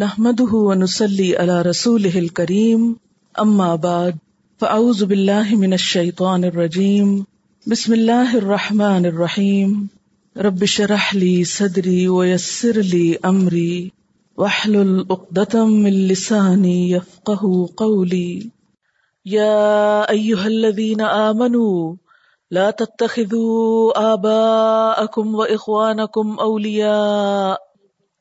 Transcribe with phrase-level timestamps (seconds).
[0.00, 2.96] نحمده ونسلي على رسوله الكريم.
[3.40, 4.16] أما بعد،
[4.58, 7.26] فأعوذ بالله من الشيطان الرجيم.
[7.66, 9.88] بسم الله الرحمن الرحيم.
[10.36, 13.92] رب شرح لي صدري ويسر لي أمري.
[14.36, 18.50] واحلل عقدة من لساني يفقه قولي.
[19.26, 21.94] يا أيها الذين آمنوا،
[22.50, 27.67] لا تتخذوا آباءكم وإخوانكم أولياء.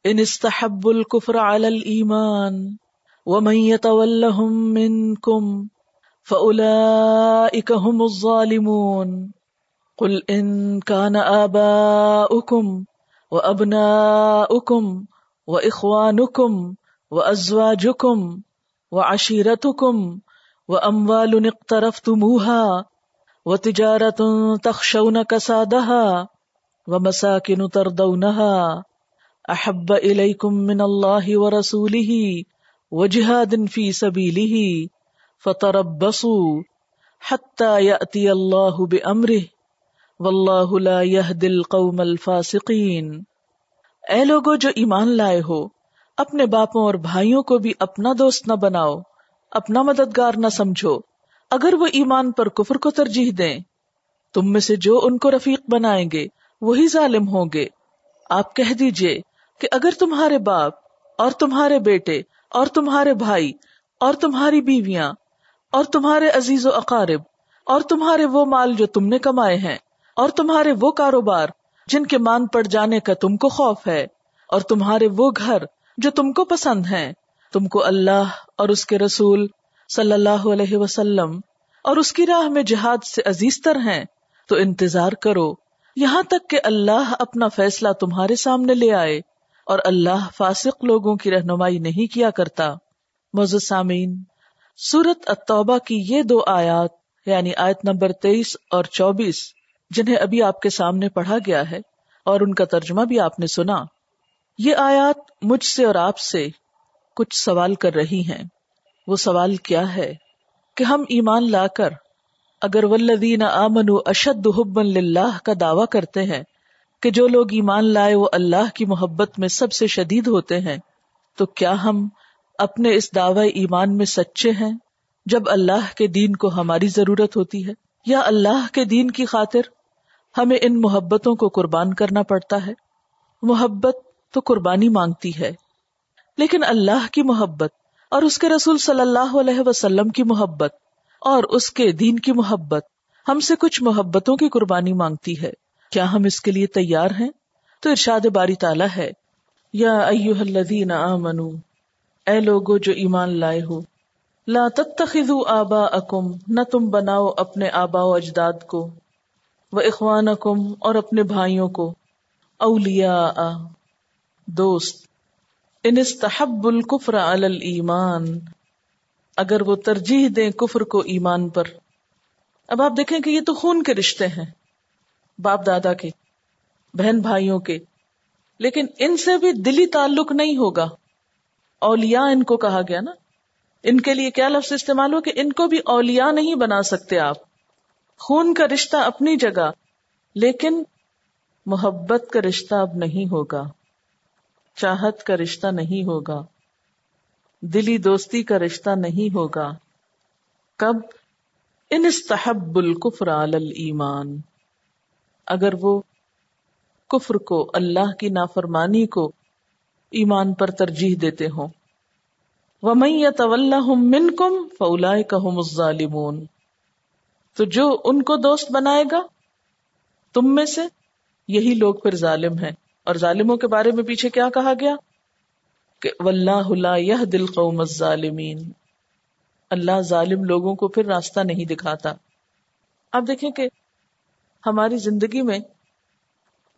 [0.08, 2.78] إن استحبوا الكفر على الإيمان
[3.26, 5.68] ومن يتولهم منكم
[6.24, 9.32] فأولئك هم الظالمون
[9.98, 12.86] قل إن كان آباؤكم
[13.32, 15.06] وأبناؤكم
[15.48, 16.76] وإخوانكم
[17.12, 18.42] وأزواجكم
[18.92, 20.20] وعشيرتكم
[20.68, 22.86] وأموال اقترفتموها
[23.46, 24.22] وتجارة
[24.64, 26.30] تخشون كسادها
[26.88, 28.86] ومساكن ترضونها
[29.48, 32.42] احب الیکم من اللہ ورسولہ
[32.92, 34.88] وجہاد فی سبیلہ
[35.44, 36.62] فتربصوا
[37.32, 39.40] حتى یأتی اللہ بامرہ
[40.20, 43.24] واللہ لا یهد القوم الفاسقین۔
[44.10, 45.68] اے لوگو جو ایمان لائے ہو،
[46.18, 49.00] اپنے باپوں اور بھائیوں کو بھی اپنا دوست نہ بناؤ،
[49.52, 51.00] اپنا مددگار نہ سمجھو۔
[51.52, 53.60] اگر وہ ایمان پر کفر کو ترجیح دیں،
[54.34, 56.28] تم میں سے جو ان کو رفیق بنائیں گے،
[56.62, 57.66] وہی ظالم ہوں گے۔
[58.30, 59.20] آپ کہہ دیجیے
[59.60, 60.74] کہ اگر تمہارے باپ
[61.18, 63.52] اور تمہارے بیٹے اور تمہارے بھائی
[64.00, 65.14] اور تمہاری بیویاں
[65.72, 67.22] اور تمہارے عزیز و اقارب
[67.64, 69.78] اور تمہارے وہ مال جو تم نے کمائے ہیں
[70.16, 71.48] اور تمہارے وہ کاروبار
[71.88, 74.08] جن کے مان پڑ جانے کا تم کو خوف ہے
[74.50, 75.64] اور تمہارے وہ گھر
[75.98, 77.14] جو تم کو پسند ہیں،
[77.54, 78.24] تم کو اللہ
[78.58, 79.48] اور اس کے رسول
[79.90, 81.40] صلی اللہ علیہ وسلم
[81.84, 84.04] اور اس کی راہ میں جہاد سے عزیز تر ہیں،
[84.50, 85.54] تو انتظار کرو،
[85.96, 89.22] یہاں تک کہ اللہ اپنا فیصلہ تمہارے سامنے لے آئے۔
[89.68, 92.74] اور اللہ فاسق لوگوں کی رہنمائی نہیں کیا کرتا۔
[93.34, 94.24] موزد سامعین
[94.78, 96.92] سورت التوبہ کی یہ دو آیات
[97.26, 99.36] یعنی آیت نمبر تیئیس اور چوبیس،
[99.90, 101.78] جنہیں ابھی آپ کے سامنے پڑھا گیا ہے
[102.26, 103.84] اور ان کا ترجمہ بھی آپ نے سنا۔
[104.58, 106.48] یہ آیات مجھ سے اور آپ سے
[107.16, 108.44] کچھ سوال کر رہی ہیں۔
[109.08, 110.14] وہ سوال کیا ہے؟
[110.76, 111.90] کہ ہم ایمان لا کر،
[112.62, 116.44] اگر ولدین آمن اشد حبن للہ کا دعویٰ کرتے ہیں
[117.04, 120.78] کہ جو لوگ ایمان لائے وہ اللہ کی محبت میں سب سے شدید ہوتے ہیں،
[121.38, 122.08] تو کیا ہم
[122.60, 124.72] اپنے اس دعوی ایمان میں سچے ہیں
[125.26, 127.74] جب اللہ کے دین کو ہماری ضرورت ہوتی ہے؟
[128.06, 129.70] یا اللہ کے دین کی خاطر
[130.36, 132.74] ہمیں ان محبتوں کو قربان کرنا پڑتا ہے؟
[133.44, 133.96] محبت
[134.34, 135.52] تو قربانی مانگتی ہے،
[136.38, 137.72] لیکن اللہ کی محبت
[138.12, 140.74] اور اس کے رسول صلی اللہ علیہ وسلم کی محبت
[141.22, 142.86] اور اس کے دین کی محبت
[143.26, 145.52] ہم سے کچھ محبتوں کی قربانی مانگتی ہے۔
[145.92, 147.30] کیا ہم اس کے لیے تیار ہیں؟
[147.84, 149.12] تو ارشاد باری تعالیٰ ہے،
[149.74, 151.50] یا ایوہ الذین آمنو
[152.28, 153.80] اے لوگو جو ایمان لائے ہو،
[154.48, 158.90] لا تتخذوا آباءکم، نہ تم بناؤ اپنے آبا و اجداد کو،
[159.72, 161.94] و اخوانکم اور اپنے بھائیوں کو،
[162.60, 163.52] اولیاء،
[164.48, 165.06] دوست،
[165.84, 168.40] ان استحب الکفر علی الایمان،
[169.38, 171.64] اگر وہ ترجیح دیں کفر کو ایمان پر۔
[172.68, 174.46] اب آپ دیکھیں کہ یہ تو خون کے رشتے ہیں۔
[175.40, 176.10] باپ دادا کے،
[176.94, 177.80] بہن بھائیوں کے۔
[178.60, 180.90] لیکن ان سے بھی دلی تعلق نہیں ہوگا۔
[181.80, 183.12] اولیاء ان کو کہا گیا نا۔
[183.84, 187.20] ان کے لیے کیا لفظ استعمال ہو کہ ان کو بھی اولیاء نہیں بنا سکتے
[187.20, 187.36] آپ۔
[188.20, 189.72] خون کا رشتہ اپنی جگہ،
[190.36, 190.84] لیکن
[191.66, 193.64] محبت کا رشتہ اب نہیں ہوگا۔
[194.76, 196.46] چاہت کا رشتہ نہیں ہوگا۔
[197.62, 199.72] دلی دوستی کا رشتہ نہیں ہوگا۔
[200.76, 200.96] کب؟
[201.90, 204.38] ان استحب الکفر علی الایمان۔
[205.48, 206.02] اگر وہ
[207.10, 209.32] کفر کو، اللہ کی نافرمانی کو
[210.12, 211.68] ایمان پر ترجیح دیتے ہوں۔
[213.20, 215.22] یا طول من کم فولا
[215.76, 216.46] ظالمون
[217.54, 219.22] تو جو ان کو دوست بنائے گا،
[220.34, 220.82] تم میں سے
[221.48, 222.72] یہی لوگ پھر ظالم ہیں۔
[223.04, 224.96] اور ظالموں کے بارے میں پیچھے کیا کہا گیا؟
[226.02, 226.10] کہ
[226.98, 228.72] یہ دل قوم ظالمین
[229.70, 232.14] اللہ ظالم لوگوں کو پھر راستہ نہیں دکھاتا۔
[233.12, 233.68] اب دیکھیں کہ
[234.66, 235.60] ہماری زندگی میں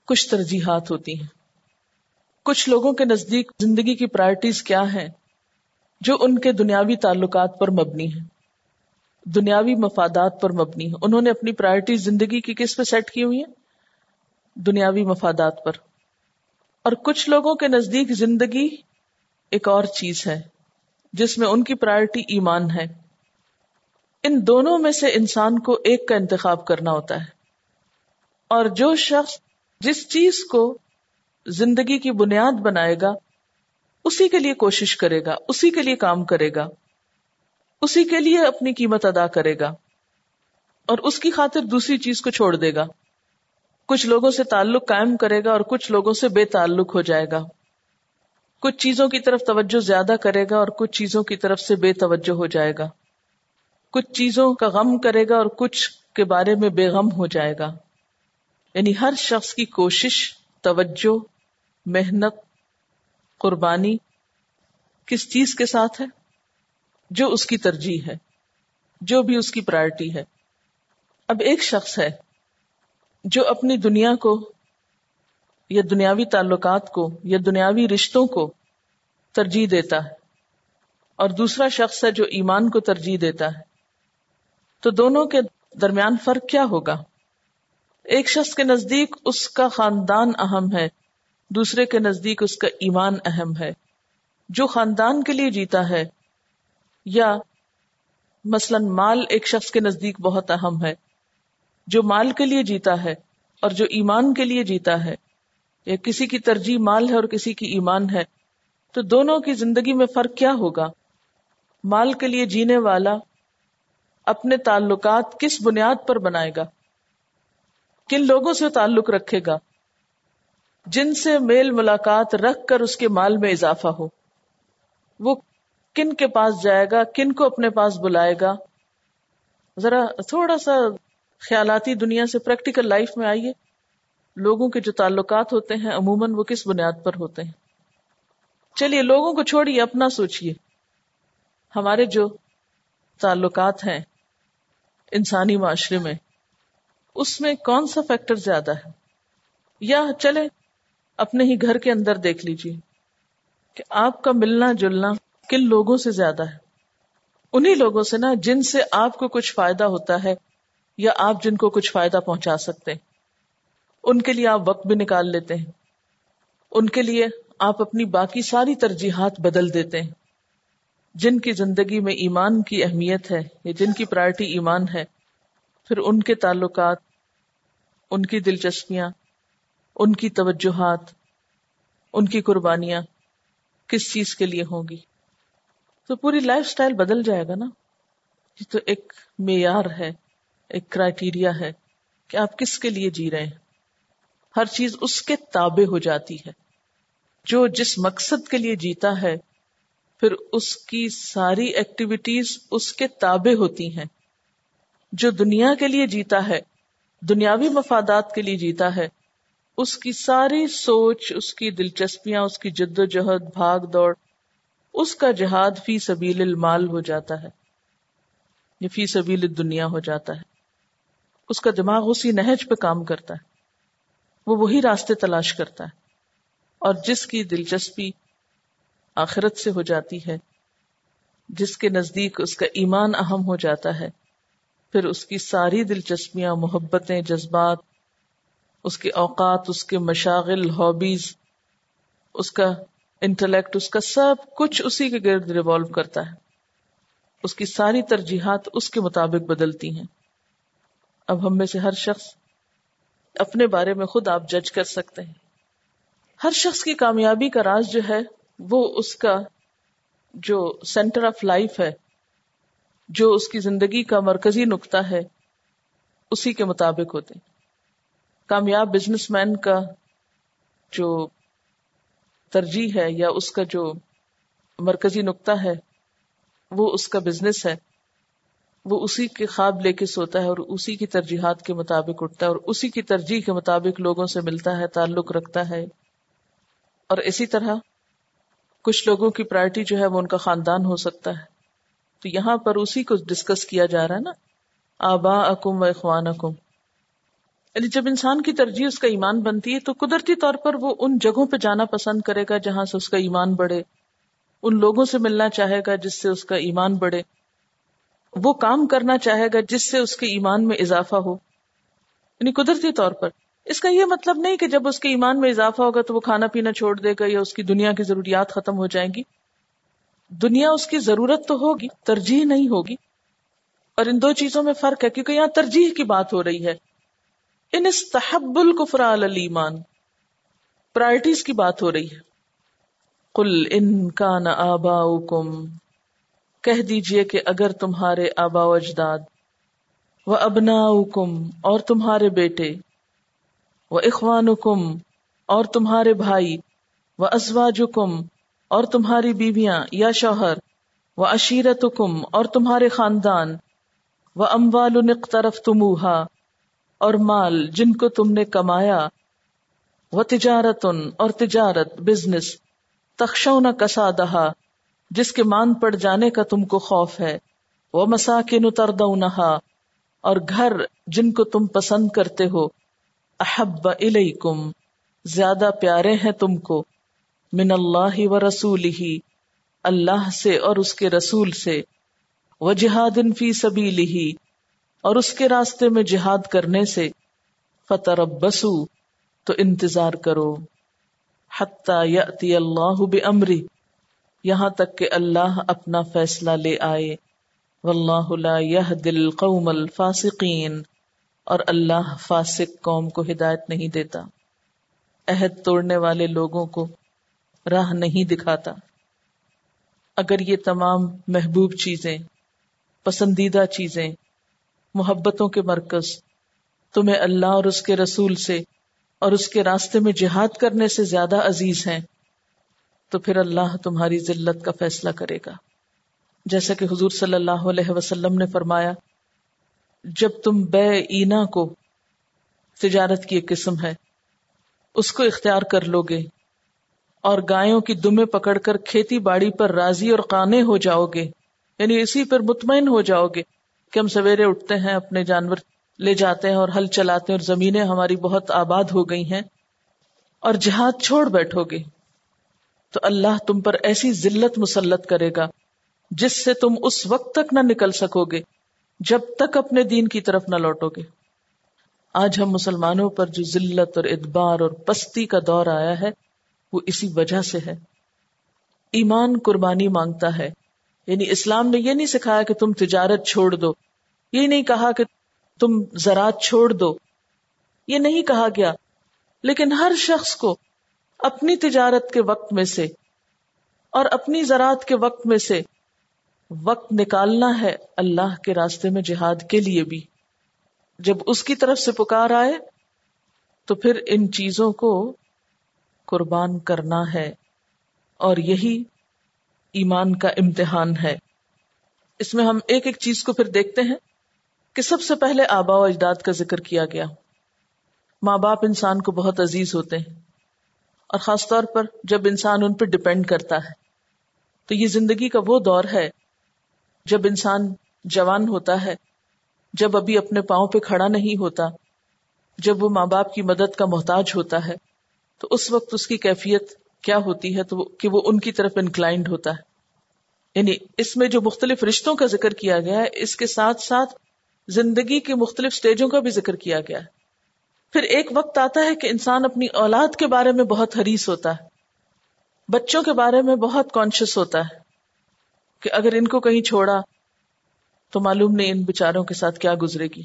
[0.06, 1.28] کچھ ترجیحات ہوتی ہیں۔
[2.44, 5.10] کچھ لوگوں کے نزدیک زندگی کی پرائرٹیز کیا ہیں
[6.02, 8.26] جو ان کے دنیاوی تعلقات پر مبنی ہیں۔
[9.26, 13.24] دنیاوی مفادات پر مبنی ہے انہوں نے اپنی پرائرٹیز زندگی کی کس پہ سیٹ کی
[13.24, 13.54] ہوئی ہیں؟
[14.56, 15.72] دنیاوی مفادات پر۔
[16.84, 18.68] اور کچھ لوگوں کے نزدیک زندگی
[19.52, 20.42] ایک اور چیز ہے
[21.14, 22.86] جس میں ان کی پرائرٹی ایمان ہے۔
[24.24, 27.39] ان دونوں میں سے انسان کو ایک کا انتخاب کرنا ہوتا ہے۔
[28.50, 29.38] اور جو شخص
[29.81, 30.78] جس چیز کو
[31.46, 33.12] زندگی کی بنیاد بنائے گا،
[34.06, 36.68] اسی کے لیے کوشش کرے گا، اسی کے لیے کام کرے گا،
[37.81, 39.74] اسی کے لیے اپنی قیمت ادا کرے گا،
[40.88, 42.86] اور اس کی خاطر دوسری چیز کو چھوڑ دے گا۔
[43.86, 47.25] کچھ لوگوں سے تعلق قائم کرے گا اور کچھ لوگوں سے بے تعلق ہو جائے
[47.31, 47.44] گا۔
[48.62, 51.94] کچھ چیزوں کی طرف توجہ زیادہ کرے گا اور کچھ چیزوں کی طرف سے بے
[51.94, 52.90] توجہ ہو جائے گا۔
[53.90, 57.54] کچھ چیزوں کا غم کرے گا اور کچھ کے بارے میں بے غم ہو جائے
[57.60, 57.72] گا۔
[58.74, 61.18] یعنی ہر شخص کی کوشش، توجہ،
[61.86, 62.36] محنت،
[63.38, 63.98] قربانی
[65.06, 66.06] کس چیز کے ساتھ ہے؟
[67.12, 68.18] جو اس کی ترجیح ہے،
[69.01, 70.24] جو بھی اس کی پرائرٹی ہے۔
[71.27, 72.10] اب ایک شخص ہے
[73.24, 74.51] جو اپنی دنیا کو
[75.69, 78.54] یا دنیاوی تعلقات کو یا دنیاوی رشتوں کو
[79.31, 80.10] ترجیح دیتا ہے
[81.16, 83.62] اور دوسرا شخص ہے جو ایمان کو ترجیح دیتا ہے۔
[84.80, 85.38] تو دونوں کے
[85.81, 87.04] درمیان فرق کیا ہوگا؟
[88.10, 90.88] ایک شخص کے نزدیک اس کا خاندان اہم ہے،
[91.50, 93.72] دوسرے کے نزدیک اس کا ایمان اہم ہے۔
[94.50, 96.06] جو خاندان کے لیے جیتا ہے،
[97.06, 97.38] یا
[98.46, 100.96] مثلا مال ایک شخص کے نزدیک بہت اہم ہے۔
[101.88, 103.12] جو مال کے لیے جیتا ہے
[103.62, 105.16] اور جو ایمان کے لیے جیتا ہے،
[105.86, 108.24] یا کسی کی ترجیح مال ہے اور کسی کی ایمان ہے،
[108.92, 110.88] تو دونوں کی زندگی میں فرق کیا ہوگا؟
[111.84, 113.18] مال کے لیے جینے والا
[114.26, 116.66] اپنے تعلقات کس بنیاد پر بنائے گا؟
[118.10, 119.58] کن لوگوں سے تعلق رکھے گا
[120.88, 124.08] جن سے میل ملاقات رکھ کر اس کے مال میں اضافہ ہو
[125.20, 125.36] وہ
[125.96, 128.54] کن کے پاس جائے گا کن کو اپنے پاس بلائے گا
[129.78, 130.72] ذرا تھوڑا سا
[131.42, 133.52] خیالاتی دنیا سے پریکٹیکل لائف میں آئیے
[134.38, 137.52] لوگوں کے جو تعلقات ہوتے ہیں عموماً وہ کس بنیاد پر ہوتے ہیں
[138.78, 140.54] چلیے لوگوں کو چھوڑیے اپنا سوچئے
[141.74, 142.28] ہمارے جو
[143.20, 144.00] تعلقات ہیں
[145.12, 146.14] انسانی معاشرے میں
[147.19, 148.92] اس میں کون سا فیکٹر زیادہ ہے؟
[149.81, 150.42] یا چلے
[151.18, 152.74] اپنے ہی گھر کے اندر دیکھ لیجیے
[153.74, 155.12] کہ آپ کا ملنا جلنا
[155.50, 156.57] کن لوگوں سے زیادہ ہے۔
[157.54, 160.36] انہی لوگوں سے نا جن سے آپ کو کچھ فائدہ ہوتا ہے
[160.98, 163.00] یا آپ جن کو کچھ فائدہ پہنچا سکتے ہیں۔
[164.04, 165.71] ان کے لیے آپ وقت بھی نکال لیتے ہیں۔
[166.71, 167.25] ان کے لیے
[167.60, 170.10] آپ اپنی باقی ساری ترجیحات بدل دیتے ہیں۔
[171.16, 175.04] جن کی زندگی میں ایمان کی اہمیت ہے یا جن کی پرائرٹی ایمان ہے،
[175.88, 177.09] پھر ان کے تعلقات
[178.12, 179.10] ان کی دلچسپیاں،
[179.96, 181.00] ان کی توجہات،
[182.14, 183.02] ان کی قربانیاں
[183.88, 184.98] کس چیز کے لیے ہوں گی؟
[186.08, 187.66] تو پوری لائف سٹائل بدل جائے گا نا؟
[188.60, 190.12] یہ تو ایک معیار ہے،
[190.70, 191.72] ایک کرائٹیریا ہے
[192.28, 193.58] کہ آپ کس کے لیے جی رہے ہیں۔
[194.58, 196.52] ہر چیز اس کے تابع ہو جاتی ہے۔
[197.46, 199.38] جو جس مقصد کے لیے جیتا ہے،
[200.20, 204.06] پھر اس کی ساری ایکٹیویٹیز اس کے تابع ہوتی ہیں۔
[205.12, 206.69] جو دنیا کے لیے جیتا ہے
[207.21, 209.07] دنیاوی مفادات کے لیے جیتا ہے۔
[209.77, 214.13] اس کی ساری سوچ، اس کی دلچسپیاں، اس کی جد و جہد بھاگ دوڑ،
[214.94, 217.50] اس کا جہاد فی سبیل المال ہو جاتا ہے۔
[218.81, 220.42] یہ فی سبیل دنیا ہو جاتا ہے۔
[221.50, 223.50] اس کا دماغ اسی نہج پہ کام کرتا ہے۔
[224.48, 225.89] وہ وہی راستے تلاش کرتا ہے۔
[226.80, 228.12] اور جس کی دلچسپی
[229.16, 230.38] آخرت سے ہو جاتی ہے،
[231.50, 234.10] جس کے نزدیک اس کا ایمان اہم ہو جاتا ہے
[234.92, 237.78] پھر اس کی ساری دلچسپیاں، محبتیں، جذبات،
[238.84, 241.36] اس کے اوقات، اس کے مشاغل ہابیز
[242.34, 242.74] اس کا
[243.22, 246.36] انٹلیکٹ اس کا سب کچھ اسی کے گرد ریوالو کرتا ہے۔
[247.44, 250.06] اس کی ساری ترجیحات اس کے مطابق بدلتی ہیں۔
[251.28, 252.24] اب ہم میں سے ہر شخص
[253.36, 255.34] اپنے بارے میں خود آپ جج کر سکتے ہیں۔
[256.44, 258.19] ہر شخص کی کامیابی کا راز جو ہے،
[258.60, 259.42] وہ اس کا
[260.34, 262.08] جو سینٹر آف لائف ہے
[263.09, 265.19] جو اس کی زندگی کا مرکزی نقطہ ہے،
[266.31, 267.49] اسی کے مطابق ہوتے ہیں۔
[268.49, 269.80] کامیاب بزنس مین کا
[270.92, 271.28] جو
[272.49, 273.94] ترجیح ہے یا اس کا جو
[274.80, 275.71] مرکزی نقطہ ہے،
[276.71, 277.75] وہ اس کا بزنس ہے۔
[278.85, 282.45] وہ اسی کے خواب لے کے سوتا ہے اور اسی کی ترجیحات کے مطابق اٹھتا
[282.45, 285.83] ہے اور اسی کی ترجیح کے مطابق لوگوں سے ملتا ہے، تعلق رکھتا ہے۔
[287.07, 287.75] اور اسی طرح
[288.81, 291.58] کچھ لوگوں کی پرائرٹی جو ہے، وہ ان کا خاندان ہو سکتا ہے۔
[292.21, 294.31] تو یہاں پر اسی کو ڈسکس کیا جا رہا ہے نا؟
[294.99, 296.52] آبا اکم و اخوان اکم
[297.76, 300.95] یعنی جب انسان کی ترجیح اس کا ایمان بنتی ہے تو قدرتی طور پر وہ
[300.99, 303.81] ان جگہوں پہ جانا پسند کرے گا جہاں سے اس کا ایمان بڑھے۔
[304.64, 307.21] ان لوگوں سے ملنا چاہے گا جس سے اس کا ایمان بڑھے۔
[308.35, 311.33] وہ کام کرنا چاہے گا جس سے اس کے ایمان میں اضافہ ہو۔
[312.40, 313.30] یعنی قدرتی طور پر۔
[313.66, 316.19] اس کا یہ مطلب نہیں کہ جب اس کے ایمان میں اضافہ ہوگا تو وہ
[316.19, 319.39] کھانا پینا چھوڑ دے گا یا اس کی دنیا کی ضروریات ختم ہو جائیں گی۔
[320.30, 322.95] دنیا اس کی ضرورت تو ہوگی، ترجیح نہیں ہوگی۔
[323.98, 326.76] اور ان دو چیزوں میں فرق ہے، کیونکہ یہاں ترجیح کی بات ہو رہی ہے۔
[327.74, 329.76] ان استحب القفرا المان
[330.94, 332.30] پرائرٹیز کی بات ہو رہی ہے۔
[333.36, 335.19] کل ان کا نہ آبا
[336.64, 339.19] کہہ دیجیے کہ اگر تمہارے آبا و اجداد
[340.28, 340.81] و ابنا
[341.62, 342.74] اور تمہارے بیٹے
[343.92, 344.48] و اخوان
[345.45, 346.57] اور تمہارے بھائی
[347.19, 347.81] و ازواج
[348.71, 350.57] اور تمہاری بیویاں، یا شوہر،
[351.18, 351.85] و عشیرت
[352.31, 353.56] اور تمہارے خاندان،
[354.35, 356.18] و اموال طرف تموہا
[357.02, 359.07] اور مال جن کو تم نے کمایا
[360.14, 360.85] وہ تجارت
[361.18, 362.56] اور تجارت، بزنس
[363.19, 364.47] تخشو نہ کسا دہا
[365.11, 367.38] جس کے مان پڑ جانے کا تم کو خوف ہے
[367.94, 368.90] وہ مساکن اتر
[370.23, 370.73] اور گھر
[371.07, 372.66] جن کو تم پسند کرتے ہو،
[373.40, 374.69] احب الیکم،
[375.26, 376.83] زیادہ پیارے ہیں تم کو۔
[377.54, 379.18] من اللہ و رسول ہی
[379.84, 381.82] اللہ سے اور اس کے رسول سے
[382.62, 384.30] وہ جہاد فی سبیلی ہی
[385.04, 387.08] اور اس کے راستے میں جہاد کرنے سے
[387.90, 388.74] فتح بسو
[389.48, 390.56] تو انتظار کرو۔
[391.52, 393.62] حتی اللہ بمری
[394.44, 397.16] یہاں تک کہ اللہ اپنا فیصلہ لے آئے۔
[397.84, 400.82] واللہ لا يهدي القوم الفاسقین،
[401.44, 404.22] اور اللہ فاسق قوم کو ہدایت نہیں دیتا۔
[405.28, 406.88] عہد توڑنے والے لوگوں کو
[407.66, 408.71] راہ نہیں دکھاتا۔
[410.18, 412.18] اگر یہ تمام محبوب چیزیں،
[413.04, 414.11] پسندیدہ چیزیں،
[414.94, 416.23] محبتوں کے مرکز،
[416.94, 418.63] تمہیں اللہ اور اس کے رسول سے
[419.19, 421.99] اور اس کے راستے میں جہاد کرنے سے زیادہ عزیز ہیں،
[423.09, 425.51] تو پھر اللہ تمہاری ذلت کا فیصلہ کرے گا۔
[426.45, 428.92] جیسا کہ حضور صلی اللہ علیہ وسلم نے فرمایا،
[430.04, 431.75] جب تم بے اینا کو
[432.81, 433.94] تجارت کی ایک قسم ہے،
[434.94, 436.39] اس کو اختیار کر لو گے
[437.21, 441.31] اور گایوں کی دمے پکڑ کر کھیتی باڑی پر راضی اور قانے ہو جاؤ گے۔
[441.80, 443.42] یعنی اسی پر مطمئن ہو جاؤ گے
[443.94, 445.57] کہ ہم سویرے اٹھتے ہیں، اپنے جانور
[445.99, 449.42] لے جاتے ہیں اور ہل چلاتے ہیں اور زمینیں ہماری بہت آباد ہو گئی ہیں
[450.40, 451.78] اور جہاد چھوڑ بیٹھو گے۔
[452.94, 455.47] تو اللہ تم پر ایسی ذلت مسلط کرے گا
[456.11, 458.42] جس سے تم اس وقت تک نہ نکل سکو گے،
[458.99, 461.02] جب تک اپنے دین کی طرف نہ لوٹو گے۔
[462.14, 466.29] آج ہم مسلمانوں پر جو ذلت اور ادبار اور پستی کا دور آیا ہے
[466.73, 467.76] وہ اسی وجہ سے ہے۔
[468.92, 470.49] ایمان قربانی مانگتا ہے۔
[471.07, 473.73] یعنی اسلام نے یہ نہیں سکھایا کہ تم تجارت چھوڑ دو۔
[474.33, 475.04] یہ نہیں کہا کہ
[475.59, 476.97] تم زراعت چھوڑ دو۔
[477.88, 478.73] یہ نہیں کہا گیا۔
[479.44, 480.57] لیکن ہر شخص کو
[481.19, 482.88] اپنی تجارت کے وقت میں سے
[483.90, 485.61] اور اپنی زراعت کے وقت میں سے
[486.64, 490.02] وقت نکالنا ہے اللہ کے راستے میں جہاد کے لیے بھی۔
[490.99, 492.54] جب اس کی طرف سے پکار آئے
[493.66, 495.18] تو پھر ان چیزوں کو
[496.09, 497.33] قربان کرنا ہے
[498.18, 498.83] اور یہی
[499.73, 501.18] ایمان کا امتحان ہے۔
[502.19, 503.95] اس میں ہم ایک ایک چیز کو پھر دیکھتے ہیں
[504.73, 507.06] کہ سب سے پہلے آبا و اجداد کا ذکر کیا گیا۔
[508.21, 510.19] ماں باپ انسان کو بہت عزیز ہوتے ہیں
[511.07, 513.71] اور خاص طور پر جب انسان ان پہ ڈپینڈ کرتا ہے۔
[514.67, 516.10] تو یہ زندگی کا وہ دور ہے
[517.06, 517.73] جب انسان
[518.04, 518.95] جوان ہوتا ہے،
[519.73, 521.63] جب ابھی اپنے پاؤں پہ کھڑا نہیں ہوتا،
[522.58, 524.88] جب وہ ماں باپ کی مدد کا محتاج ہوتا ہے۔
[525.39, 526.63] تو اس وقت اس کی کیفیت
[527.04, 529.69] کیا ہوتی ہے تو کہ وہ ان کی طرف انکلائنڈ ہوتا ہے۔
[530.56, 534.15] یعنی اس میں جو مختلف رشتوں کا ذکر کیا گیا ہے، اس کے ساتھ ساتھ
[534.67, 537.06] زندگی کے مختلف سٹیجوں کا بھی ذکر کیا گیا ہے۔
[537.93, 541.54] پھر ایک وقت آتا ہے کہ انسان اپنی اولاد کے بارے میں بہت حریص ہوتا
[541.54, 541.69] ہے۔
[542.72, 544.80] بچوں کے بارے میں بہت کانشیس ہوتا ہے
[545.80, 547.02] کہ اگر ان کو کہیں چھوڑا
[548.12, 550.22] تو معلوم نہیں ان بچاروں کے ساتھ کیا گزرے گی۔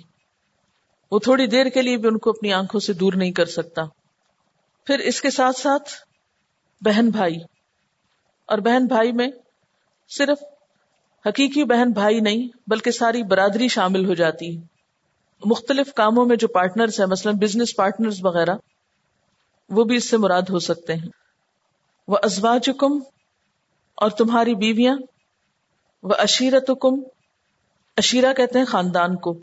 [1.11, 3.83] وہ تھوڑی دیر کے لیے بھی ان کو اپنی آنکھوں سے دور نہیں کر سکتا۔
[4.87, 5.91] پھر اس کے ساتھ ساتھ
[6.81, 7.37] بہن بھائی۔
[8.47, 9.29] اور بہن بھائی میں
[10.19, 10.39] صرف
[11.27, 14.63] حقیقی بہن بھائی نہیں، بلکہ ساری برادری شامل ہو جاتی۔ ہے
[15.45, 18.55] مختلف کاموں میں جو پارٹنرز ہیں، مثلا بزنس پارٹنرز وغیرہ،
[19.71, 21.09] وہ بھی اس سے مراد ہو سکتے ہیں۔
[22.09, 22.71] وہ ازواج
[23.95, 24.97] اور تمہاری بیویاں،
[26.03, 27.03] وہ اشیرت کم
[27.97, 29.39] اشیرا کہتے ہیں خاندان کو۔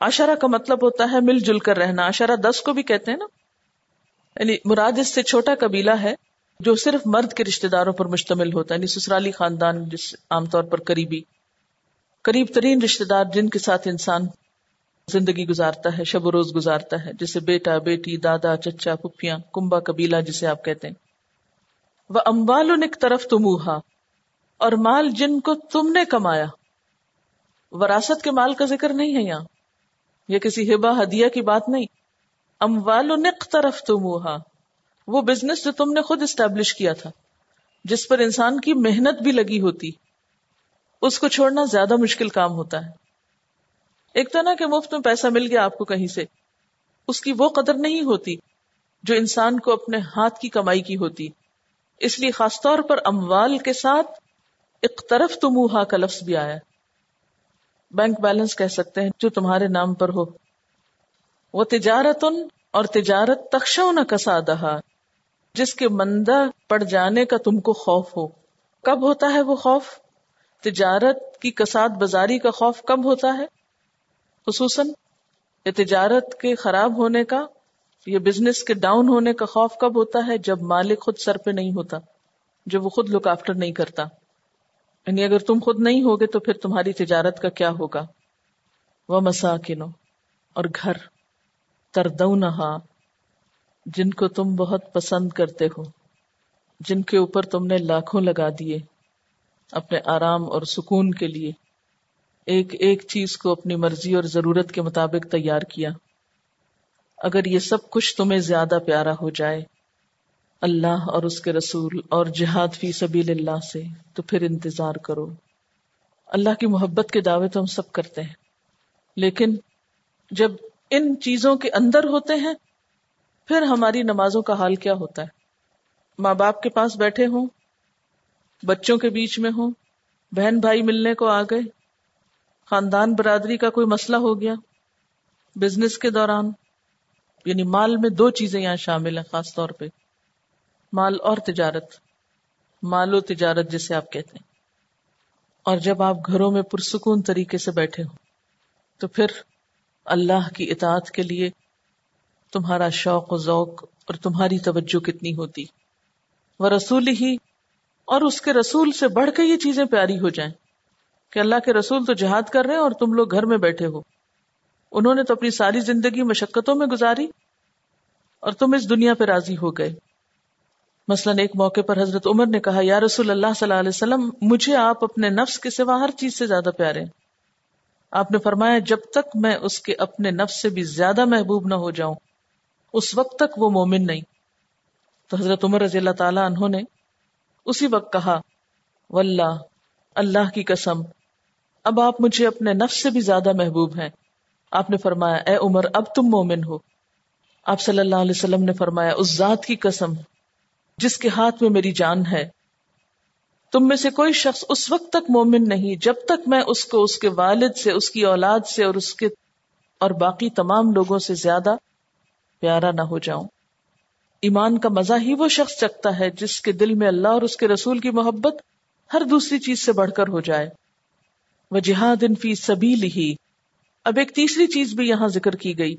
[0.00, 3.18] اشارہ کا مطلب ہوتا ہے مل جل کر رہنا اشارہ دس کو بھی کہتے ہیں
[3.18, 3.37] نا۔
[4.38, 6.14] یعنی مراد اس سے چھوٹا قبیلہ ہے
[6.60, 10.46] جو صرف مرد کے رشتے داروں پر مشتمل ہوتا ہے یعنی سسرالی خاندان جس عام
[10.46, 11.20] طور پر قریبی،
[12.22, 14.22] قریب ترین رشتے دار جن کے ساتھ انسان
[15.10, 19.80] زندگی گزارتا ہے، شب و روز گزارتا ہے، جیسے بیٹا، بیٹی، دادا، چچا پپیاں کمبا
[19.80, 20.94] قبیلہ جسے آپ کہتے ہیں۔
[22.10, 23.78] وہ امبال طرف تمہا
[24.56, 26.46] اور مال جن کو تم نے کمایا۔
[27.70, 29.44] وراثت کے مال کا ذکر نہیں ہے یہاں۔
[30.28, 31.86] یہ کسی ہبا ہدیہ کی بات نہیں۔
[32.60, 33.10] اموال
[33.52, 34.36] طرف تمہا
[35.06, 37.10] وہ بزنس جو تم نے خود اسٹیبلش کیا تھا،
[37.84, 39.90] جس پر انسان کی محنت بھی لگی ہوتی،
[41.02, 42.90] اس کو چھوڑنا زیادہ مشکل کام ہوتا ہے۔
[44.14, 46.24] ایک تو نا کہ مفت میں پیسہ مل گیا آپ کو کہیں سے،
[47.08, 48.36] اس کی وہ قدر نہیں ہوتی
[49.02, 51.28] جو انسان کو اپنے ہاتھ کی کمائی کی ہوتی۔
[51.98, 54.10] اس لیے خاص طور پر اموال کے ساتھ
[54.82, 56.56] اقترف تموہا کا لفظ بھی آیا۔
[57.90, 60.47] بینک بیلنس کہہ سکتے ہیں، جو تمہارے نام پر ہو۔
[61.54, 62.24] وہ تجارت
[62.72, 64.80] اور تجارت تخشو نہ کسا دہا
[65.54, 68.28] جس کے مندہ پڑ جانے کا تم کو خوف ہو۔
[68.82, 69.84] کب ہوتا ہے وہ خوف؟
[70.62, 73.46] تجارت کی کساد بازاری کا خوف کب ہوتا ہے؟
[74.46, 74.88] خصوصاً
[75.62, 77.46] تجارت کے خراب ہونے کا،
[78.06, 81.50] یہ بزنس کے ڈاؤن ہونے کا خوف کب ہوتا ہے؟ جب مالک خود سر پہ
[81.50, 81.96] نہیں ہوتا
[82.66, 84.02] جب وہ خود لک آفٹر نہیں کرتا۔
[85.06, 88.06] یعنی اگر تم خود نہیں ہوگے تو پھر تمہاری تجارت کا کیا ہوگا؟
[89.08, 89.86] وہ مساکنو
[90.54, 90.92] اور گھر۔
[91.94, 92.76] تردونہا
[93.86, 95.82] جن کو تم بہت پسند کرتے ہو،
[96.80, 98.78] جن کے اوپر تم نے لاکھوں لگا دیے
[99.72, 101.50] اپنے آرام اور سکون کے لیے،
[102.46, 105.90] ایک ایک چیز کو اپنی مرضی اور ضرورت کے مطابق تیار کیا۔
[107.18, 109.62] اگر یہ سب کچھ تمہیں زیادہ پیارا ہو جائے،
[110.62, 113.82] اللہ اور اس کے رسول اور جہاد فی سبیل اللہ سے،
[114.14, 115.26] تو پھر انتظار کرو۔
[116.26, 118.34] اللہ کی محبت کے دعوے تو ہم سب کرتے ہیں،
[119.16, 119.56] لیکن
[120.30, 120.52] جب
[120.90, 122.54] ان چیزوں کے اندر ہوتے ہیں،
[123.46, 125.26] پھر ہماری نمازوں کا حال کیا ہوتا ہے؟
[126.18, 127.46] ماں باپ کے پاس بیٹھے ہوں،
[128.62, 129.70] بچوں کے بیچ میں ہوں،
[130.32, 131.60] بہن بھائی ملنے کو آ گئے،
[132.70, 134.54] خاندان برادری کا کوئی مسئلہ ہو گیا،
[135.56, 136.50] بزنس کے دوران
[137.44, 139.86] یعنی مال میں دو چیزیں یہاں شامل ہیں خاص طور پہ،
[140.92, 141.94] مال اور تجارت،
[142.82, 144.48] مال و تجارت جسے آپ کہتے ہیں۔
[145.62, 148.14] اور جب آپ گھروں میں پرسکون طریقے سے بیٹھے ہو
[148.98, 149.26] تو پھر
[150.08, 151.50] اللہ کی اطاعت کے لیے
[152.52, 155.64] تمہارا شوق و ذوق اور تمہاری توجہ کتنی ہوتی۔
[156.60, 157.36] وہ رسول ہی
[158.04, 160.52] اور اس کے رسول سے بڑھ کے یہ چیزیں پیاری ہو جائیں
[161.32, 163.86] کہ اللہ کے رسول تو جہاد کر رہے ہیں اور تم لوگ گھر میں بیٹھے
[163.86, 164.00] ہو۔
[164.92, 167.26] انہوں نے تو اپنی ساری زندگی مشقتوں میں گزاری
[168.40, 169.94] اور تم اس دنیا پہ راضی ہو گئے۔
[171.08, 174.30] مثلاً ایک موقع پر حضرت عمر نے کہا، یا رسول اللہ صلی اللہ علیہ وسلم،
[174.42, 177.27] مجھے آپ اپنے نفس کے سوا ہر چیز سے زیادہ پیارے ہیں۔
[178.10, 181.74] آپ نے فرمایا، جب تک میں اس کے اپنے نفس سے بھی زیادہ محبوب نہ
[181.74, 182.14] ہو جاؤں،
[182.92, 184.20] اس وقت تک وہ مومن نہیں۔
[185.28, 186.78] تو حضرت عمر رضی اللہ تعالیٰ انہوں نے
[187.66, 188.40] اسی وقت کہا،
[189.10, 189.56] واللہ،
[190.14, 191.02] اللہ کی قسم،
[191.84, 194.08] اب آپ مجھے اپنے نفس سے بھی زیادہ محبوب ہیں۔
[194.72, 196.78] آپ نے فرمایا، اے عمر، اب تم مومن ہو۔
[197.66, 200.12] آپ صلی اللہ علیہ وسلم نے فرمایا، اس ذات کی قسم،
[200.98, 202.57] جس کے ہاتھ میں میری جان ہے
[203.72, 207.02] تم میں سے کوئی شخص اس وقت تک مومن نہیں جب تک میں اس کو
[207.02, 209.28] اس کے والد سے، اس کی اولاد سے اور اس کے
[209.98, 211.74] اور باقی تمام لوگوں سے زیادہ
[212.60, 213.44] پیارا نہ ہو جاؤں۔
[214.42, 217.56] ایمان کا مزہ ہی وہ شخص چکتا ہے جس کے دل میں اللہ اور اس
[217.56, 218.54] کے رسول کی محبت
[219.14, 220.68] ہر دوسری چیز سے بڑھ کر ہو جائے۔
[221.70, 223.34] وہ جہاد ان فی سبھی لی
[224.04, 225.94] اب ایک تیسری چیز بھی یہاں ذکر کی گئی۔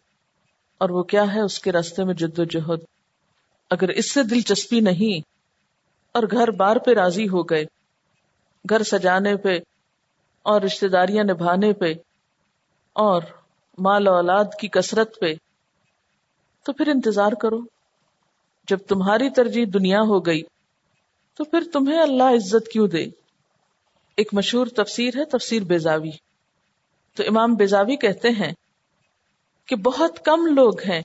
[0.78, 2.80] اور وہ کیا ہے؟ اس کے راستے میں جد و جہد۔
[3.70, 5.39] اگر اس سے دلچسپی نہیں
[6.12, 7.66] اور گھر بار پہ راضی ہو گئے۔
[8.70, 9.60] گھر سجانے پہ
[10.42, 11.94] اور رشتے داریاں نبھانے پہ
[12.94, 13.22] اور
[13.78, 15.34] مال اولاد کی کثرت پہ۔
[16.66, 17.60] تو پھر انتظار کرو۔
[18.68, 20.42] جب تمہاری ترجیح دنیا ہو گئی،
[21.34, 23.06] تو پھر تمہیں اللہ عزت کیوں دے؟
[24.18, 26.12] ایک مشہور تفسیر ہے، تفسیر بیزاوی
[27.16, 28.52] تو امام بیزاوی کہتے ہیں
[29.66, 31.02] کہ بہت کم لوگ ہیں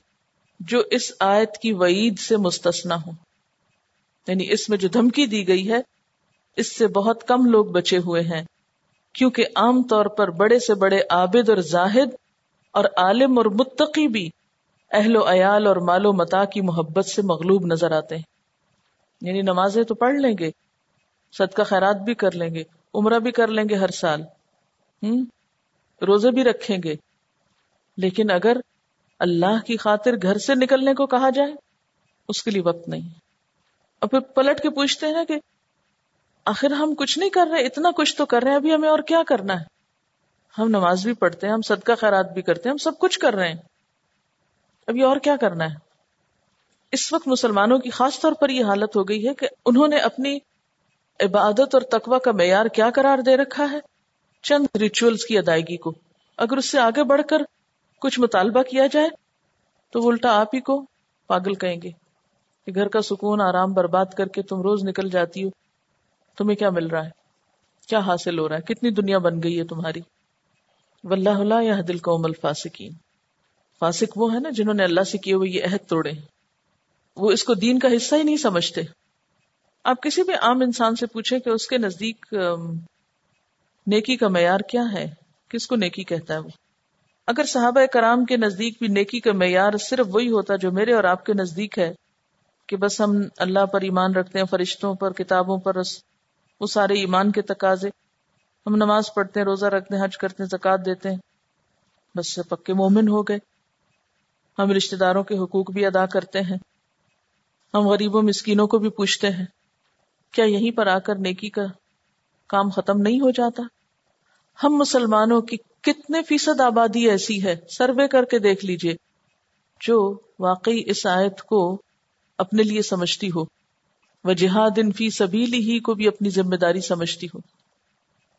[0.59, 3.24] جو اس آیت کی وعید سے مستثنا ہوں۔
[4.27, 5.77] یعنی اس میں جو دھمکی دی گئی ہے،
[6.57, 8.43] اس سے بہت کم لوگ بچے ہوئے ہیں،
[9.13, 12.15] کیونکہ عام طور پر بڑے سے بڑے عابد اور زاہد
[12.73, 14.29] اور عالم اور متقی بھی
[14.91, 18.23] اہل و عیال اور مال و متا کی محبت سے مغلوب نظر آتے ہیں۔
[19.21, 20.51] یعنی نمازیں تو پڑھ لیں گے،
[21.31, 24.21] صدقہ خیرات بھی کر لیں گے، عمرہ بھی کر لیں گے ہر سال۔
[25.03, 25.25] ہوں
[26.01, 26.95] روزے بھی رکھیں گے۔
[27.97, 28.57] لیکن اگر
[29.19, 31.53] اللہ کی خاطر گھر سے نکلنے کو کہا جائے،
[32.27, 33.24] اس کے لیے وقت نہیں۔
[33.99, 35.35] اور پھر پلٹ کے پوچھتے ہیں کہ
[36.45, 38.99] آخر ہم کچھ نہیں کر رہے، اتنا کچھ تو کر رہے ہیں، ابھی ہمیں اور
[38.99, 39.65] کیا کرنا ہے؟
[40.57, 43.33] ہم نماز بھی پڑھتے ہیں، ہم صدقہ خیرات بھی کرتے ہیں، ہم سب کچھ کر
[43.33, 43.55] رہے ہیں۔
[44.87, 45.75] ابھی اور کیا کرنا ہے؟
[46.91, 49.97] اس وقت مسلمانوں کی خاص طور پر یہ حالت ہو گئی ہے کہ انہوں نے
[49.97, 50.37] اپنی
[51.19, 53.79] عبادت اور تقوی کا معیار کیا قرار دے رکھا ہے؟
[54.41, 55.93] چند ریچولس کی ادائیگی کو۔
[56.37, 57.37] اگر اس سے آگے بڑھ کر
[58.01, 59.09] کچھ مطالبہ کیا جائے،
[59.91, 60.85] تو وہ الٹا آپ ہی کو
[61.27, 62.04] پاگل کہیں گے۔
[62.65, 65.49] کہ گھر کا سکون، آرام، برباد کر کے تم روز نکل جاتی ہو،
[66.37, 67.09] تمہیں کیا مل رہا ہے؟
[67.87, 69.99] کیا حاصل ہو رہا ہے؟ کتنی دنیا بن گئی ہے تمہاری؟
[71.03, 72.91] واللہ لا یا دل قوم الفاسقین۔
[73.79, 76.11] فاسق وہ ہے نا جنہوں نے اللہ سے کیے ہوئے یہ عہد توڑے
[77.17, 78.81] وہ اس کو دین کا حصہ ہی نہیں سمجھتے۔
[79.83, 82.25] آپ کسی بھی عام انسان سے پوچھیں کہ اس کے نزدیک
[83.87, 85.13] نیکی کا معیار کیا ہے؟
[85.49, 86.49] کس کو نیکی کہتا ہے وہ؟
[87.27, 91.03] اگر صحابہ کرام کے نزدیک بھی نیکی کا معیار صرف وہی ہوتا جو میرے اور
[91.03, 91.93] آپ کے نزدیک ہے
[92.67, 95.75] کہ بس ہم اللہ پر ایمان رکھتے ہیں، فرشتوں پر، کتابوں پر
[96.59, 97.89] وہ سارے ایمان کے تقاضے۔
[98.65, 101.17] ہم نماز پڑھتے ہیں، روزہ رکھتے ہیں، حج کرتے ہیں زکات دیتے ہیں۔
[102.15, 103.37] بس پکے مومن ہو گئے۔
[104.59, 106.57] ہم رشتے داروں کے حقوق بھی ادا کرتے ہیں۔
[107.73, 109.45] ہم غریبوں، مسکینوں کو بھی پوچھتے ہیں،
[110.31, 111.61] کیا یہیں پر آ کر نیکی کا
[112.47, 113.63] کام ختم نہیں ہو جاتا؟
[114.63, 118.95] ہم مسلمانوں کی کتنے فیصد آبادی ایسی ہے؟ سروے کر کے دیکھ لیجیے۔
[119.81, 121.81] جو واقعی اس آیت کو
[122.37, 123.43] اپنے لیے سمجھتی ہو۔
[124.23, 127.39] وہ جہاد ان فی سبیلی ہی کو بھی اپنی ذمہ داری سمجھتی ہو۔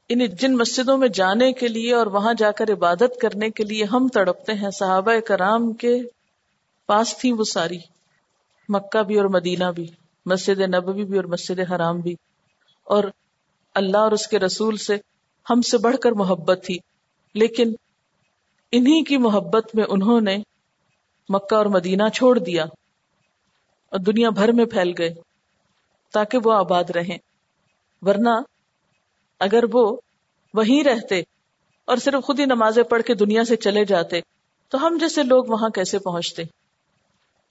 [0.08, 3.84] ان جن مسجدوں میں جانے کے لیے اور وہاں جا کر عبادت کرنے کے لیے
[3.84, 6.00] ہم تڑپتے ہیں، صحابہ کرام کے
[6.86, 7.78] پاس تھی وہ ساری۔
[8.68, 9.86] مکہ بھی اور مدینہ بھی،
[10.26, 12.14] مسجد نبوی بھی اور مسجد حرام بھی۔
[12.84, 13.04] اور
[13.74, 14.96] اللہ اور اس کے رسول سے
[15.50, 16.78] ہم سے بڑھ کر محبت تھی۔
[17.34, 17.72] لیکن
[18.72, 20.36] انہی کی محبت میں انہوں نے
[21.28, 22.64] مکہ اور مدینہ چھوڑ دیا۔
[23.90, 25.14] اور دنیا بھر میں پھیل گئے
[26.12, 27.18] تاکہ وہ آباد رہیں۔
[28.02, 28.28] ورنہ
[29.40, 29.96] اگر وہ
[30.54, 31.22] وہیں رہتے
[31.84, 34.20] اور صرف خود ہی نمازیں پڑھ کے دنیا سے چلے جاتے،
[34.68, 36.42] تو ہم جیسے لوگ وہاں کیسے پہنچتے؟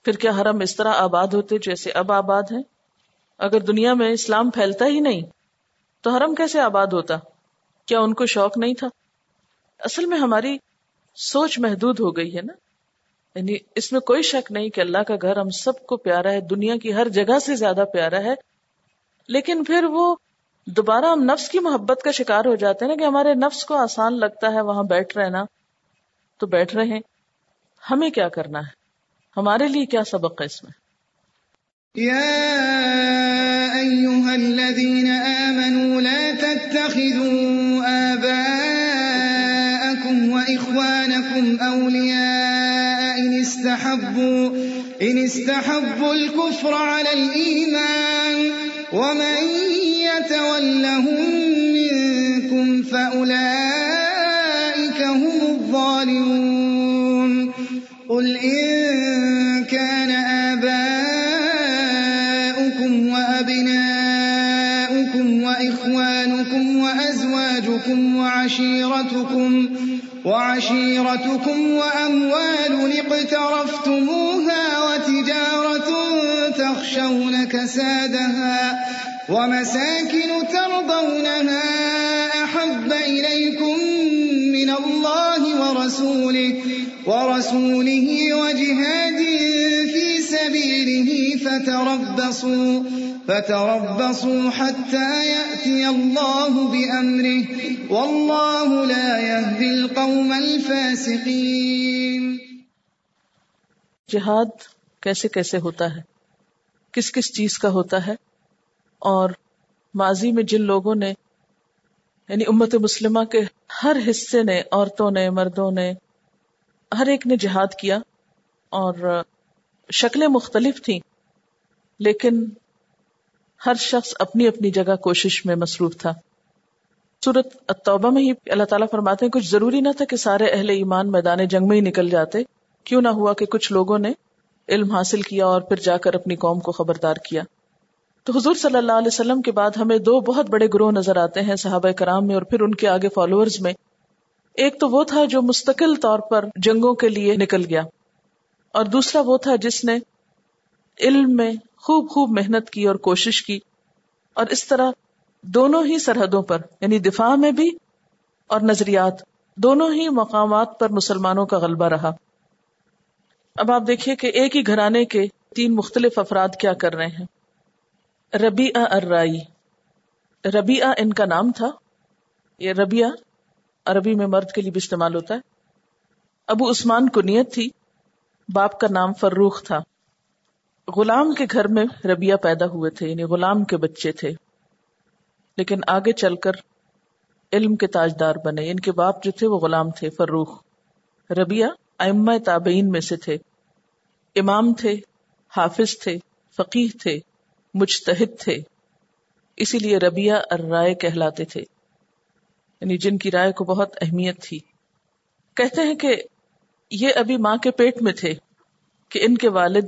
[0.04, 2.62] پھر کیا حرم اس طرح آباد ہوتے جیسے اب آباد ہیں؟
[3.38, 5.20] اگر دنیا میں اسلام پھیلتا ہی نہیں،
[6.00, 7.14] تو حرم کیسے آباد ہوتا؟
[7.86, 8.86] کیا ان کو شوق نہیں تھا؟
[9.78, 10.58] اصل میں ہماری
[11.16, 12.52] سوچ محدود ہو گئی ہے نا؟
[13.36, 16.40] یعنی اس میں کوئی شک نہیں کہ اللہ کا گھر ہم سب کو پیارا ہے،
[16.40, 18.34] دنیا کی ہر جگہ سے زیادہ پیارا ہے۔
[19.28, 20.16] لیکن پھر وہ
[20.66, 23.74] دوبارہ ہم نفس کی محبت کا شکار ہو جاتے ہیں نا کہ ہمارے نفس کو
[23.74, 25.44] آسان لگتا ہے، وہاں بیٹھ رہنا
[26.38, 27.00] تو بیٹھ رہے ہیں۔
[27.90, 28.70] ہمیں کیا کرنا ہے؟
[29.36, 30.72] ہمارے لیے کیا سبق ہے اس میں؟
[31.98, 32.30] يا
[33.74, 42.05] أيها الذين آمنوا لا تتخذوا آباءكم وإخوانكم أولياء
[43.66, 44.50] استحبوا,
[45.02, 48.50] إن استحبوا الكفر على الإيمان
[48.92, 49.36] ومن
[49.82, 51.30] يتولهم
[51.74, 53.42] منكم فأولئك
[55.02, 56.52] هم الظالمون.
[58.08, 60.10] قل إن كان
[60.50, 60.72] آباؤكم
[63.08, 63.76] وأبناؤكم
[65.42, 69.68] وإخوانكم وأزواجكم وعشيرتكم وعشيرتكم
[70.26, 75.90] وعشيرتكم وأموال اقترفتموها وتجارة
[76.50, 78.78] تخشون كسادها
[79.28, 81.64] ومساكن ترضونها
[82.44, 83.78] أحب إليكم
[84.52, 86.54] من الله ورسوله
[87.06, 89.18] ورسوله وجهاد
[89.94, 92.82] في سبيله فتربصوا
[93.26, 97.64] فتربصوا حتى يأتي الله بأمره.
[97.88, 102.36] والله لا يهدي القوم الفاسقين.
[104.08, 104.46] جہاد
[105.00, 106.00] کیسے کیسے ہوتا ہے؟
[106.92, 108.14] کس کس چیز کا ہوتا ہے؟
[108.98, 109.30] اور
[109.94, 111.14] ماضی میں جن لوگوں نے
[112.28, 113.40] یعنی امت مسلمہ کے
[113.82, 115.92] ہر حصے نے، عورتوں نے، مردوں نے،
[116.98, 117.98] ہر ایک نے جہاد کیا
[118.68, 119.22] اور
[119.90, 121.00] شکلیں مختلف تھیں،
[121.98, 122.44] لیکن
[123.66, 126.12] ہر شخص اپنی اپنی جگہ کوشش میں مصروف تھا۔
[127.24, 130.70] صورت التوبہ میں ہی اللہ تعالیٰ فرماتے ہیں، کچھ ضروری نہ تھا کہ سارے اہل
[130.70, 132.38] ایمان میدان جنگ میں ہی نکل جاتے۔
[132.84, 134.12] کیوں نہ ہوا کہ کچھ لوگوں نے
[134.68, 137.42] علم حاصل کیا اور پھر جا کر اپنی قوم کو خبردار کیا۔
[138.22, 141.40] تو حضور صلی اللہ علیہ وسلم کے بعد ہمیں دو بہت بڑے گروہ نظر آتے
[141.40, 143.72] ہیں صحابہ کرام میں اور پھر ان کے آگے فالوورز میں۔
[144.54, 147.82] ایک تو وہ تھا جو مستقل طور پر جنگوں کے لیے نکل گیا۔
[148.72, 149.98] اور دوسرا وہ تھا جس نے
[151.00, 153.58] علم میں خوب خوب محنت کی اور کوشش کی
[154.34, 154.90] اور اس طرح
[155.42, 157.70] دونوں ہی سرحدوں پر یعنی دفاع میں بھی
[158.46, 159.22] اور نظریات،
[159.56, 162.10] دونوں ہی مقامات پر مسلمانوں کا غلبہ رہا۔
[163.56, 167.26] اب آپ دیکھیے کہ ایک ہی گھرانے کے تین مختلف افراد کیا کر رہے ہیں۔
[168.36, 169.40] ربیع الرائی
[170.44, 171.70] ربیع ان کا نام تھا۔
[172.58, 173.06] یہ ربیع
[173.86, 175.40] عربی میں مرد کے لیے بھی استعمال ہوتا ہے۔
[176.46, 177.68] ابو عثمان کو نیت تھی۔
[178.54, 179.78] باپ کا نام فروخ تھا۔
[180.96, 184.30] غلام کے گھر میں ربیہ پیدا ہوئے تھے یعنی غلام کے بچے تھے۔
[185.56, 186.52] لیکن آگے چل کر
[187.52, 190.62] علم کے تاجدار بنے۔ ان کے باپ جو تھے وہ غلام تھے، فروخ۔
[191.30, 191.66] ربیہ
[191.98, 193.36] ائمہ تابعین میں سے تھے۔
[194.36, 194.96] امام تھے،
[195.56, 196.18] حافظ تھے
[196.56, 197.18] فقیح تھے،
[197.74, 198.58] مجتہد تھے۔
[199.56, 201.60] اسی لیے ربیہ الرائے کہلاتے تھے۔
[202.80, 204.58] یعنی جن کی رائے کو بہت اہمیت تھی۔
[205.54, 206.22] کہتے ہیں کہ
[206.90, 208.34] یہ ابھی ماں کے پیٹ میں تھے
[209.08, 209.84] کہ ان کے والد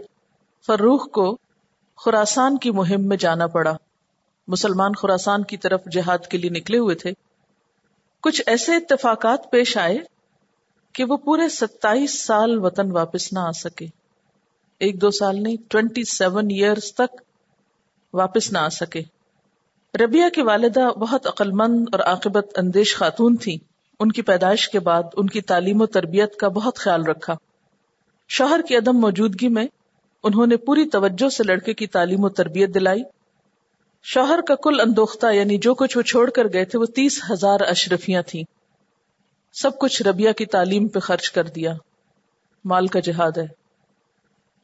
[0.67, 1.39] فروخ کو
[1.97, 3.77] خوراسان کی مہم میں جانا پڑا۔
[4.49, 7.13] مسلمان خوراسان کی طرف جہاد کے لیے نکلے ہوئے تھے۔
[8.21, 9.99] کچھ ایسے اتفاقات پیش آئے
[10.93, 13.87] کہ وہ پورے ستائیس سال وطن واپس نہ آ سکے۔
[14.79, 17.23] ایک دو سال نہیں ٹوینٹی سیون ایئرس تک
[18.13, 19.03] واپس نہ آ سکے۔
[19.95, 23.59] ربیہ کی والدہ بہت عقل مند اور عاقبت اندیش خاتون تھی
[24.01, 27.35] ان کی پیدائش کے بعد ان کی تعلیم و تربیت کا بہت خیال رکھا۔
[28.29, 29.67] شوہر کی عدم موجودگی میں
[30.23, 33.03] انہوں نے پوری توجہ سے لڑکے کی تعلیم و تربیت دلائی۔
[34.03, 37.61] شوہر کا کل اندوختہ یعنی جو کچھ وہ چھوڑ کر گئے تھے وہ تیس ہزار
[37.61, 38.43] اشرفیاں تھیں۔
[39.53, 41.75] سب کچھ ربیہ کی تعلیم پہ خرچ کر دیا۔
[42.65, 43.47] مال کا جہاد ہے۔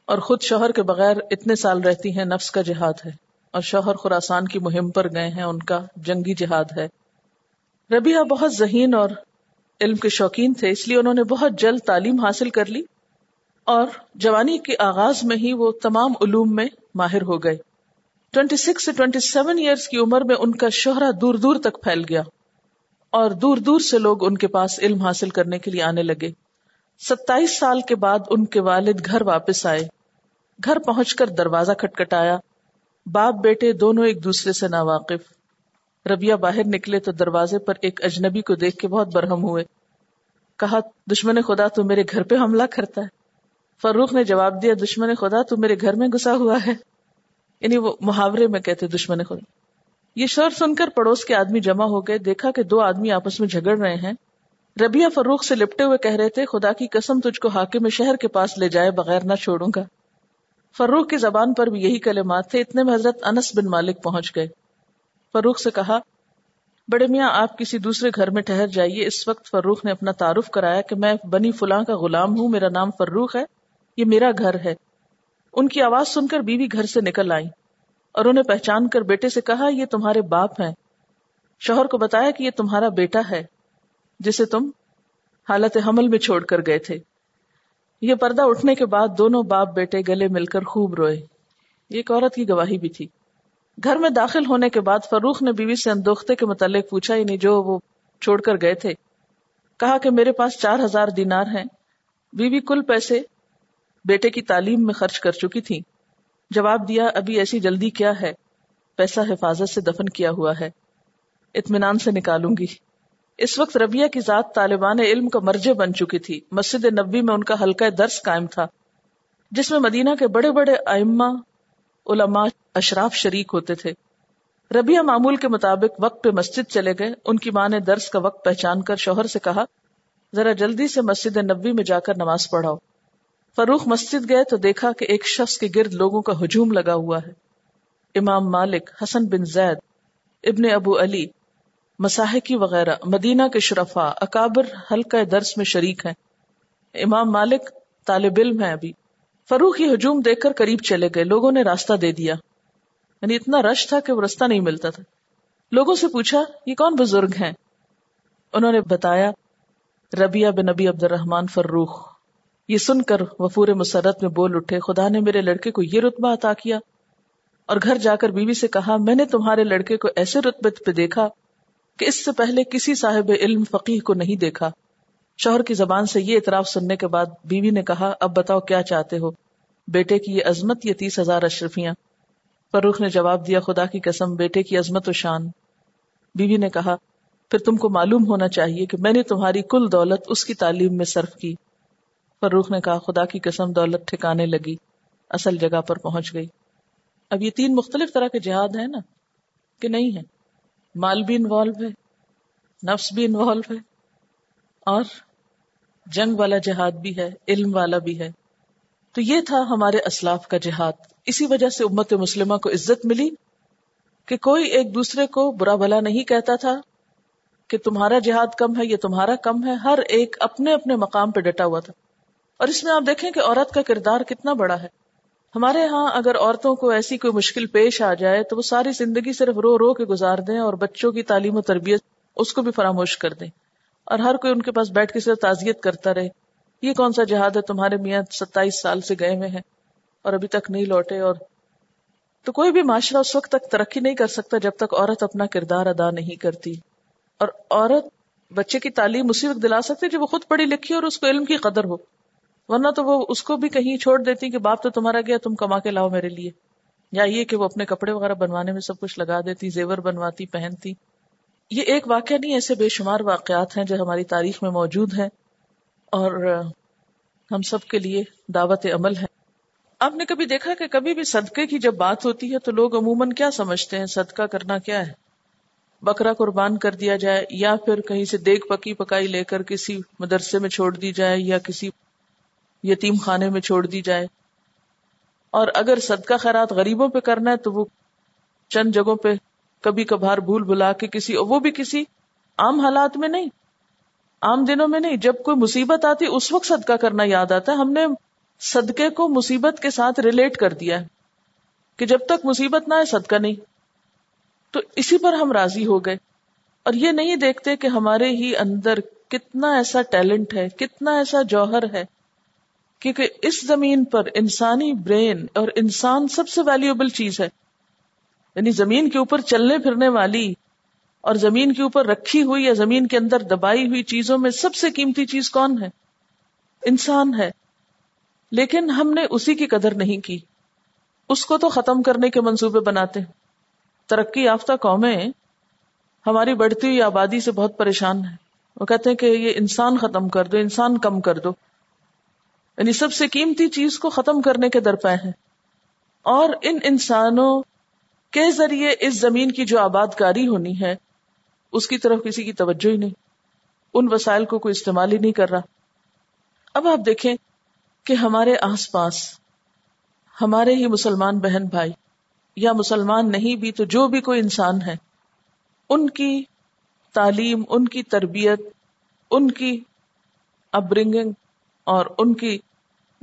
[0.05, 3.11] اور خود شوہر کے بغیر اتنے سال رہتی ہیں نفس کا جہاد ہے۔
[3.51, 6.87] اور شوہر خوراسان کی مہم پر گئے ہیں، ان کا جنگی جہاد ہے۔
[7.91, 9.09] ربیہ بہت ذہین اور
[9.81, 12.81] علم کے شوقین تھے، اس لیے انہوں نے بہت جلد تعلیم حاصل کر لی
[13.63, 17.57] اور جوانی کے آغاز میں ہی وہ تمام علوم میں ماہر ہو گئے۔
[18.31, 21.83] ٹوینٹی سکس سے ٹوینٹی سیون ایئرس کی عمر میں ان کا شہرا دور دور تک
[21.83, 22.21] پھیل گیا
[23.09, 26.31] اور دور دور سے لوگ ان کے پاس علم حاصل کرنے کے لیے آنے لگے۔
[27.09, 29.87] ستائیس سال کے بعد ان کے والد گھر واپس آئے۔
[30.63, 32.37] گھر پہنچ کر دروازہ کھٹکھٹایا۔
[33.05, 35.34] باپ بیٹے دونوں ایک دوسرے سے ناواقف۔
[36.11, 39.63] ربیہ باہر نکلے تو دروازے پر ایک اجنبی کو دیکھ کے بہت برہم ہوئے۔
[40.59, 40.79] کہا،
[41.11, 43.07] دشمن خدا، تو میرے گھر پہ حملہ کرتا ہے۔
[43.81, 46.73] فروخ نے جواب دیا، دشمن خدا، تو میرے گھر میں گھسا ہوا ہے۔
[47.61, 49.45] یعنی وہ محاورے میں کہتے، دشمن خدا۔
[50.15, 53.39] یہ شور سن کر پڑوس کے آدمی جمع ہو گئے، دیکھا کہ دو آدمی آپس
[53.39, 54.13] میں جھگڑ رہے ہیں۔
[54.81, 57.89] ربیہ فروخ سے لپٹے ہوئے کہہ رہے تھے، خدا کی قسم، تجھ کو حاکم میں
[57.89, 59.83] شہر کے پاس لے جائے بغیر نہ چھوڑوں گا۔
[60.77, 64.35] فروخ کی زبان پر بھی یہی کلمات تھے، اتنے میں حضرت انس بن مالک پہنچ
[64.35, 64.64] گئے۔
[65.35, 65.99] فروخ سے کہا،
[66.87, 70.49] بڑے میاں، آپ کسی دوسرے گھر میں ٹھہر جائیے۔ اس وقت فروخ نے اپنا تعارف
[70.49, 73.43] کرایا کہ میں بنی فلاں کا غلام ہوں، میرا نام فروخ ہے،
[73.97, 74.75] یہ میرا گھر ہے۔
[75.53, 77.45] ان کی آواز سن کر بیوی گھر سے نکل آئی
[78.11, 80.73] اور انہیں پہچان کر بیٹے سے کہا، یہ تمہارے باپ ہیں۔
[81.59, 83.43] شوہر کو بتایا کہ یہ تمہارا بیٹا ہے،
[84.19, 84.69] جسے تم
[85.49, 86.97] حالت حمل میں چھوڑ کر گئے تھے۔
[88.01, 91.15] یہ پردہ اٹھنے کے بعد دونوں باپ بیٹے گلے مل کر خوب روئے۔
[91.89, 93.07] یہ ایک عورت کی گواہی بھی تھی۔
[93.83, 97.37] گھر میں داخل ہونے کے بعد فروخ نے بیوی سے اندوختے کے متعلق پوچھا یعنی
[97.37, 97.79] جو وہ
[98.21, 98.93] چھوڑ کر گئے تھے،
[99.77, 101.63] کہا کہ میرے پاس چار ہزار دینار ہیں۔
[102.33, 103.21] بیوی کل پیسے
[104.05, 105.79] بیٹے کی تعلیم میں خرچ کر چکی تھی
[106.49, 108.33] جواب دیا، ابھی ایسی جلدی کیا ہے؟
[108.95, 110.69] پیسہ حفاظت سے دفن کیا ہوا ہے۔
[111.55, 112.65] اطمینان سے نکالوں گی۔
[113.37, 117.33] اس وقت ربیہ کی ذات طالبان علم کا مرجے بن چکی تھی۔ مسجد نبی میں
[117.33, 118.65] ان کا ہلکا درس قائم تھا،
[119.51, 121.23] جس میں مدینہ کے بڑے بڑے ائمہ
[122.09, 123.93] علماء اشراف شریک ہوتے تھے۔
[124.79, 128.19] ربیہ معمول کے مطابق وقت پہ مسجد چلے گئے۔ ان کی ماں نے درس کا
[128.19, 129.63] وقت پہچان کر شوہر سے کہا،
[130.35, 132.75] ذرا جلدی سے مسجد نبی میں جا کر نماز پڑھاؤ۔
[133.55, 137.17] فروخ مسجد گئے تو دیکھا کہ ایک شخص کے گرد لوگوں کا ہجوم لگا ہوا
[137.17, 137.31] ہے۔
[138.15, 139.77] امام مالک، حسن بن زید،
[140.43, 141.25] ابن ابو علی
[141.99, 146.13] مساحکی وغیرہ، مدینہ کے شرفا اکابر حلقہ درس میں شریک ہیں۔
[146.93, 147.61] امام مالک
[148.05, 148.91] طالب علم ہے ابھی۔
[149.49, 152.35] فروخ یہ ہجوم دیکھ کر قریب چلے گئے۔ لوگوں نے راستہ دے دیا۔
[153.21, 155.03] یعنی اتنا رش تھا کہ وہ راستہ نہیں ملتا تھا۔
[155.71, 157.53] لوگوں سے پوچھا، یہ کون بزرگ ہیں؟
[158.53, 159.31] انہوں نے بتایا
[160.19, 162.15] ربیہ بن نبی عبد الرحمان فروخ۔
[162.67, 166.33] یہ سن کر وفور مسرت میں بول اٹھے، خدا نے میرے لڑکے کو یہ رتبہ
[166.33, 166.79] عطا کیا۔
[167.65, 170.91] اور گھر جا کر بیوی سے کہا، میں نے تمہارے لڑکے کو ایسے رتبے پہ
[170.91, 171.29] دیکھا
[171.99, 174.71] کہ اس سے پہلے کسی صاحب علم فقیح کو نہیں دیکھا۔
[175.37, 178.83] شوہر کی زبان سے یہ اعتراف سننے کے بعد بیوی نے کہا، اب بتاؤ کیا
[178.83, 179.29] چاہتے ہو؟
[179.87, 181.93] بیٹے کی یہ عظمت یہ تیس ہزار اشرفیاں۔
[182.71, 185.47] فروخ نے جواب دیا، خدا کی قسم، بیٹے کی عظمت و شان۔
[186.35, 186.95] بیوی نے کہا،
[187.51, 190.97] پھر تم کو معلوم ہونا چاہیے کہ میں نے تمہاری کل دولت اس کی تعلیم
[190.97, 191.55] میں صرف کی۔
[192.41, 194.75] فروخ نے کہا، خدا کی قسم، دولت ٹھکانے لگی،
[195.29, 196.45] اصل جگہ پر پہنچ گئی۔
[197.29, 198.97] اب یہ تین مختلف طرح کے جہاد ہیں نا،
[199.81, 200.21] کہ نہیں ہے
[200.95, 201.89] مال بھی انوالو ہے،
[202.93, 203.94] نفس بھی انوالو ہے۔
[204.85, 205.03] اور
[206.05, 208.31] جنگ والا جہاد بھی ہے، علم والا بھی ہے۔
[209.13, 210.91] تو یہ تھا ہمارے اسلاف کا جہاد۔
[211.25, 213.29] اسی وجہ سے امت مسلمہ کو عزت ملی
[214.25, 216.81] کہ کوئی ایک دوسرے کو برا بھلا نہیں کہتا تھا
[217.67, 221.39] کہ تمہارا جہاد کم ہے یہ تمہارا کم ہے، ہر ایک اپنے اپنے مقام پہ
[221.39, 221.93] ڈٹا ہوا تھا۔
[222.57, 224.87] اور اس میں آپ دیکھیں کہ عورت کا کردار کتنا بڑا ہے۔
[225.55, 229.33] ہمارے ہاں اگر عورتوں کو ایسی کوئی مشکل پیش آ جائے تو وہ ساری زندگی
[229.33, 232.01] صرف رو رو کے گزار دیں اور بچوں کی تعلیم و تربیت
[232.35, 233.47] اس کو بھی فراموش کر دیں۔
[234.05, 236.29] اور ہر کوئی ان کے پاس بیٹھ کے صرف تعزیت کرتا رہے۔
[236.81, 239.61] یہ کون سا جہاد ہے؟ تمہارے میاں ستائیس سال سے گئے ہوئے ہیں
[240.21, 241.35] اور ابھی تک نہیں لوٹے اور
[242.43, 245.45] تو کوئی بھی معاشرہ اس وقت تک ترقی نہیں کر سکتا جب تک عورت اپنا
[245.45, 246.73] کردار ادا نہیں کرتی۔
[247.39, 248.05] اور عورت
[248.53, 251.27] بچے کی تعلیم اسی وقت دلا سکتی جب وہ خود پڑھی لکھی اور اس کو
[251.27, 251.95] علم کی قدر ہو۔
[252.67, 255.55] ورنہ تو وہ اس کو بھی کہیں چھوڑ دیتی کہ باپ تو تمہارا گیا، تم
[255.55, 256.51] کما کے لاؤ میرے لیے۔
[257.11, 260.45] یا یہ کہ وہ اپنے کپڑے وغیرہ بنوانے میں سب کچھ لگا دیتی، زیور بنواتی،
[260.45, 260.93] پہنتی۔
[261.69, 265.29] یہ ایک واقعہ نہیں، ایسے بے شمار واقعات ہیں جو ہماری تاریخ میں موجود ہیں
[266.11, 266.61] اور
[267.51, 269.25] ہم سب کے لیے دعوت عمل ہے
[269.99, 272.95] آپ نے کبھی دیکھا کہ کبھی بھی صدقے کی جب بات ہوتی ہے تو لوگ
[272.95, 275.13] عموماً کیا سمجھتے ہیں؟ صدقہ کرنا کیا ہے؟
[276.01, 279.99] بکرا قربان کر دیا جائے یا پھر کہیں سے دیگ پکی پکائی لے کر کسی
[280.19, 281.89] مدرسے میں چھوڑ دی جائے یا کسی
[282.83, 284.27] یتیم خانے میں چھوڑ دی جائے۔
[285.51, 287.85] اور اگر صدقہ خیرات غریبوں پہ کرنا ہے تو وہ
[288.69, 289.29] چند جگہوں پہ
[289.85, 292.03] کبھی کبھار بھول بلا کے کسی، وہ بھی کسی
[292.57, 293.45] عام حالات میں نہیں،
[294.41, 297.77] عام دنوں میں نہیں۔ جب کوئی مصیبت آتی، اس وقت صدقہ کرنا یاد آتا ہے۔
[297.77, 298.05] ہم نے
[298.59, 301.07] صدقے کو مصیبت کے ساتھ ریلیٹ کر دیا ہے
[301.97, 303.53] کہ جب تک مصیبت نہ آئے، صدقہ نہیں۔
[304.71, 306.17] تو اسی پر ہم راضی ہو گئے۔
[306.83, 311.93] اور یہ نہیں دیکھتے کہ ہمارے ہی اندر کتنا ایسا ٹیلنٹ ہے، کتنا ایسا جوہر
[311.93, 312.05] ہے۔
[312.99, 317.64] کیونکہ اس زمین پر انسانی برین اور انسان سب سے ویلیوبل چیز ہے۔
[318.55, 320.53] یعنی زمین کے اوپر چلنے پھرنے والی
[321.21, 324.75] اور زمین کے اوپر رکھی ہوئی یا زمین کے اندر دبائی ہوئی چیزوں میں سب
[324.75, 325.89] سے قیمتی چیز کون ہے؟
[326.85, 327.51] انسان ہے۔
[328.51, 330.39] لیکن ہم نے اسی کی قدر نہیں کی۔
[331.29, 333.31] اس کو تو ختم کرنے کے منصوبے بناتے ہیں۔
[334.07, 335.27] ترقی یافتہ قومیں
[336.27, 338.35] ہماری بڑھتی ہوئی آبادی سے بہت پریشان ہیں۔
[338.75, 341.49] وہ کہتے ہیں کہ یہ انسان ختم کر دو، انسان کم کر دو۔
[342.77, 345.31] یعنی سب سے قیمتی چیز کو ختم کرنے کے درپے ہیں۔
[346.21, 347.63] اور ان انسانوں
[348.35, 350.95] کے ذریعے اس زمین کی جو آباد کاری ہونی ہے،
[351.71, 353.09] اس کی طرف کسی کی توجہ ہی نہیں۔
[353.93, 355.59] ان وسائل کو کوئی استعمال ہی نہیں کر رہا۔
[356.73, 357.35] اب آپ دیکھیں
[358.03, 359.39] کہ ہمارے آس پاس،
[360.41, 361.91] ہمارے ہی مسلمان بہن بھائی،
[362.55, 364.95] یا مسلمان نہیں بھی تو جو بھی کوئی انسان ہے،
[365.89, 366.43] ان کی
[367.13, 368.59] تعلیم، ان کی تربیت،
[369.31, 369.83] ان کی
[370.71, 371.31] اپرنگنگ
[371.83, 372.57] اور ان کی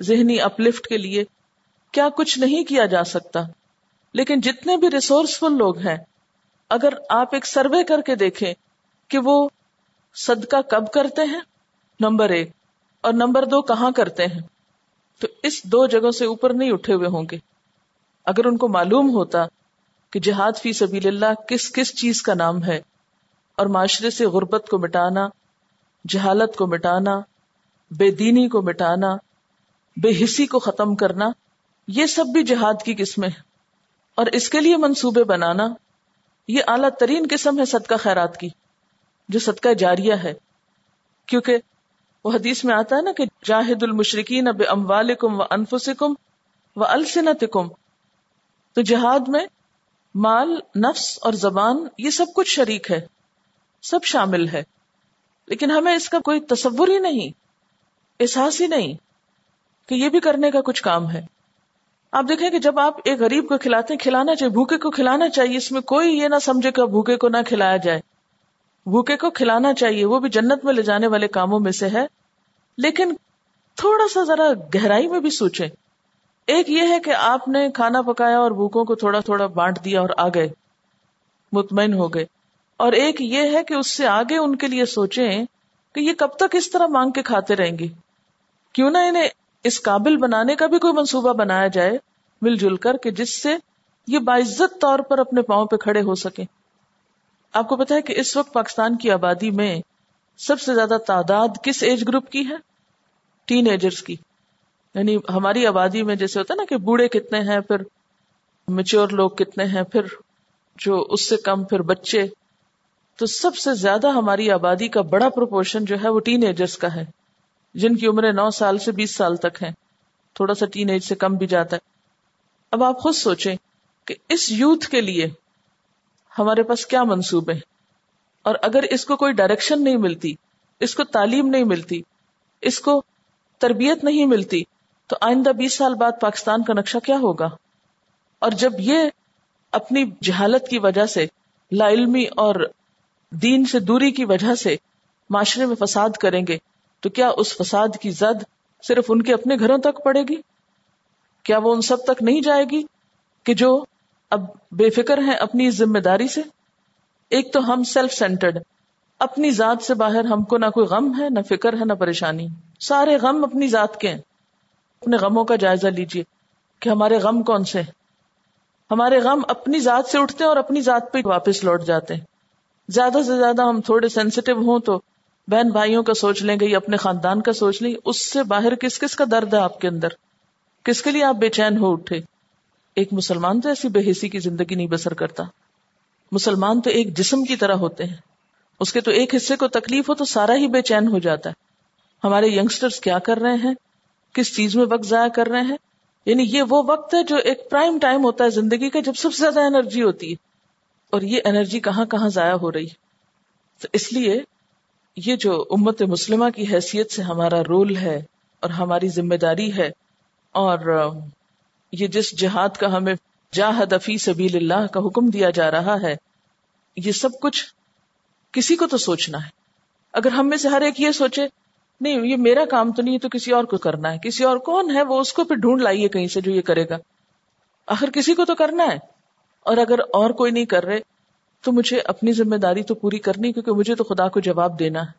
[0.01, 1.25] ذہنی اپلفٹ کے لیے
[1.93, 3.41] کیا کچھ نہیں کیا جا سکتا۔
[4.15, 5.97] لیکن جتنے بھی ریسورسفل لوگ ہیں،
[6.71, 8.53] اگر آپ ایک سروے کر کے دیکھیں
[9.11, 9.37] کہ وہ
[10.17, 11.41] صدقہ کب کرتے ہیں،
[12.01, 12.51] نمبر ایک،
[13.05, 14.41] اور نمبر دو، کہاں کرتے ہیں،
[15.21, 17.39] تو اس دو جگہوں سے اوپر نہیں اٹھے ہوئے ہوں گے۔
[18.27, 19.45] اگر ان کو معلوم ہوتا
[20.13, 22.81] کہ جہاد فی سبیل اللہ کس کس چیز کا نام ہے،
[23.59, 25.27] اور معاشرے سے غربت کو مٹانا،
[26.05, 27.19] جہالت کو مٹانا،
[27.91, 29.15] بے دینی کو مٹانا،
[29.97, 31.31] بے حسی کو ختم کرنا،
[31.89, 33.43] یہ سب بھی جہاد کی قسمیں ہیں۔
[34.15, 35.69] اور اس کے لیے منصوبے بنانا
[36.49, 38.49] یہ اعلیٰ ترین قسم ہے صدقہ خیرات کی،
[39.29, 40.35] جو صدقہ جاریہ ہے۔
[41.27, 41.57] کیونکہ
[42.25, 46.15] وہ حدیث میں آتا ہے نا کہ جاہد المشرقین اب اموالکم و انفسکم
[46.77, 47.69] و السنتکم
[48.73, 49.47] تو جہاد میں
[50.15, 53.07] مال، نفس اور زبان، یہ سب کچھ شریک ہے،
[53.83, 54.63] سب شامل ہے۔
[55.47, 57.31] لیکن ہمیں اس کا کوئی تصور ہی نہیں،
[58.21, 58.95] احساس ہی نہیں
[59.89, 61.27] کہ یہ بھی کرنے کا کچھ کام ہے۔
[62.13, 65.29] آپ دیکھیں کہ جب آپ ایک غریب کو کھلاتے ہیں، کھلانا چاہیے، بھوکے کو کھلانا
[65.29, 68.01] چاہیے، اس میں کوئی یہ نہ سمجھے کہ بھوکے کو نہ کھلایا جائے۔
[68.87, 72.07] بھوکے کو کھلانا چاہیے، وہ بھی جنت میں لے جانے والے کاموں میں سے ہے۔
[72.79, 73.15] لیکن
[73.77, 75.69] تھوڑا سا ذرا گہرائی میں بھی سوچیں۔
[76.47, 80.01] ایک یہ ہے کہ آپ نے کھانا پکایا اور بھوکوں کو تھوڑا تھوڑا بانٹ دیا
[80.01, 80.49] اور آ گئے۔
[81.53, 82.27] مطمئن ہو گئے۔
[82.77, 85.45] اور ایک یہ ہے کہ اس سے آگے ان کے لیے سوچیں
[85.95, 87.87] کہ یہ کب تک اس طرح مانگ کے کھاتے رہیں گے۔
[88.73, 89.29] کیوں نہ انہیں
[89.65, 91.99] اس قابل بنانے کا بھی کوئی منصوبہ بنایا جائے
[92.43, 93.57] مل جل کر کہ جس سے
[94.07, 96.45] یہ باعزت طور پر اپنے پاؤں پہ کھڑے ہو سکے
[97.53, 99.81] آپ کو پتا ہے کہ اس وقت پاکستان کی آبادی میں
[100.39, 102.55] سب سے زیادہ تعداد کس ایج گروپ کی ہے؟
[103.45, 104.17] ٹین ایجرس کی۔
[104.95, 107.77] یعنی ہماری آبادی میں جیسے ہوتا ہے نا کہ بوڑھے کتنے ہیں، پھر
[108.69, 110.01] میچور لوگ کتنے ہیں، پھر
[110.77, 112.23] جو اس سے کم، پھر بچے۔
[113.17, 116.95] تو سب سے زیادہ ہماری آبادی کا بڑا پروپورشن جو ہے وہ ٹین ایجرس کا
[116.95, 117.05] ہے۔
[117.75, 119.71] جن کی عمریں نو سال سے بیس سال تک ہیں۔
[120.35, 121.81] تھوڑا سا ٹین ایج سے کم بھی جاتا ہے۔
[122.71, 123.57] اب آپ خود سوچیں
[124.05, 125.27] کہ اس یوتھ کے لیے
[126.39, 127.53] ہمارے پاس کیا منصوبے
[128.43, 130.35] اور اگر اس کو کوئی ڈائریکشن نہیں ملتی،
[130.81, 132.03] اس کو تعلیم نہیں ملتی،
[132.61, 133.03] اس کو
[133.59, 134.63] تربیت نہیں ملتی،
[135.07, 137.49] تو آئندہ بیس سال بعد پاکستان کا نقشہ کیا ہوگا؟
[138.39, 138.99] اور جب یہ
[139.71, 141.27] اپنی جہالت کی وجہ سے،
[141.73, 142.55] لا علمی اور
[143.31, 144.77] دین سے دوری کی وجہ سے
[145.31, 146.59] معاشرے میں فساد کریں گے
[147.03, 148.45] تو کیا اس فساد کی زد
[148.83, 150.37] صرف ان کے اپنے گھروں تک پڑے گی؟
[151.43, 152.83] کیا وہ ان سب تک نہیں جائے گی
[153.45, 153.85] کہ جو
[154.31, 156.41] اب بے فکر ہیں اپنی ذمہ داری سے؟
[157.31, 158.59] ایک تو ہم سیلف سینٹرڈ
[159.19, 162.47] اپنی ذات سے باہر ہم کو نہ کوئی غم ہے، نہ فکر ہے، نہ پریشانی۔
[162.81, 164.19] سارے غم اپنی ذات کے ہیں۔
[165.03, 166.25] اپنے غموں کا جائزہ لیجیے
[166.81, 167.83] کہ ہمارے غم کون سے
[168.91, 172.21] ہمارے غم اپنی ذات سے اٹھتے ہیں اور اپنی ذات پہ واپس لوٹ جاتے ہیں۔
[172.89, 175.01] زیادہ سے زیادہ ہم تھوڑے سینسیٹیو ہوں تو
[175.49, 178.75] بہن بھائیوں کا سوچ لیں گے یا اپنے خاندان کا سوچ لیں، اس سے باہر
[178.75, 180.09] کس کس کا درد ہے آپ کے اندر؟
[180.83, 182.21] کس کے لیے آپ بے چین ہو اٹھے؟
[182.97, 185.43] ایک مسلمان تو ایسی بے حسی کی زندگی نہیں بسر کرتا۔
[186.33, 188.17] مسلمان تو ایک جسم کی طرح ہوتے ہیں۔
[188.81, 191.51] اس کے تو ایک حصے کو تکلیف ہو تو سارا ہی بے چین ہو جاتا
[191.51, 191.55] ہے۔
[192.25, 193.75] ہمارے ینگسٹرز کیا کر رہے ہیں؟
[194.33, 195.77] کس چیز میں وقت ضائع کر رہے ہیں؟
[196.27, 199.35] یعنی یہ وہ وقت ہے جو ایک پرائم ٹائم ہوتا ہے زندگی کا جب سب
[199.35, 200.35] سے زیادہ انرجی ہوتی ہے۔
[201.11, 202.95] اور یہ انرجی کہاں کہاں ضائع ہو رہی ہے؟
[203.83, 204.41] تو اس لیے
[205.17, 208.23] یہ جو امت مسلمہ کی حیثیت سے ہمارا رول ہے
[208.61, 209.91] اور ہماری ذمہ داری ہے
[210.53, 211.11] اور
[211.93, 213.15] یہ جس جہاد کا ہمیں
[213.53, 216.17] جاہد فی سبیل اللہ کا حکم دیا جا رہا ہے،
[216.97, 217.65] یہ سب کچھ
[218.53, 219.49] کسی کو تو سوچنا ہے۔
[220.13, 221.43] اگر ہم میں سے ہر ایک یہ سوچے،
[222.01, 224.97] نہیں، یہ میرا کام تو نہیں تو کسی اور کو کرنا ہے۔ کسی اور کون
[224.97, 226.97] ہے؟ وہ اس کو پھر ڈھونڈ لائیے کہیں سے جو یہ کرے گا۔
[227.87, 228.99] آخر کسی کو تو کرنا ہے۔
[229.61, 231.01] اور اگر اور کوئی نہیں کر رہے
[231.63, 235.01] تو مجھے اپنی ذمہ داری تو پوری کرنی کیونکہ مجھے تو خدا کو جواب دینا
[235.01, 235.11] ہے۔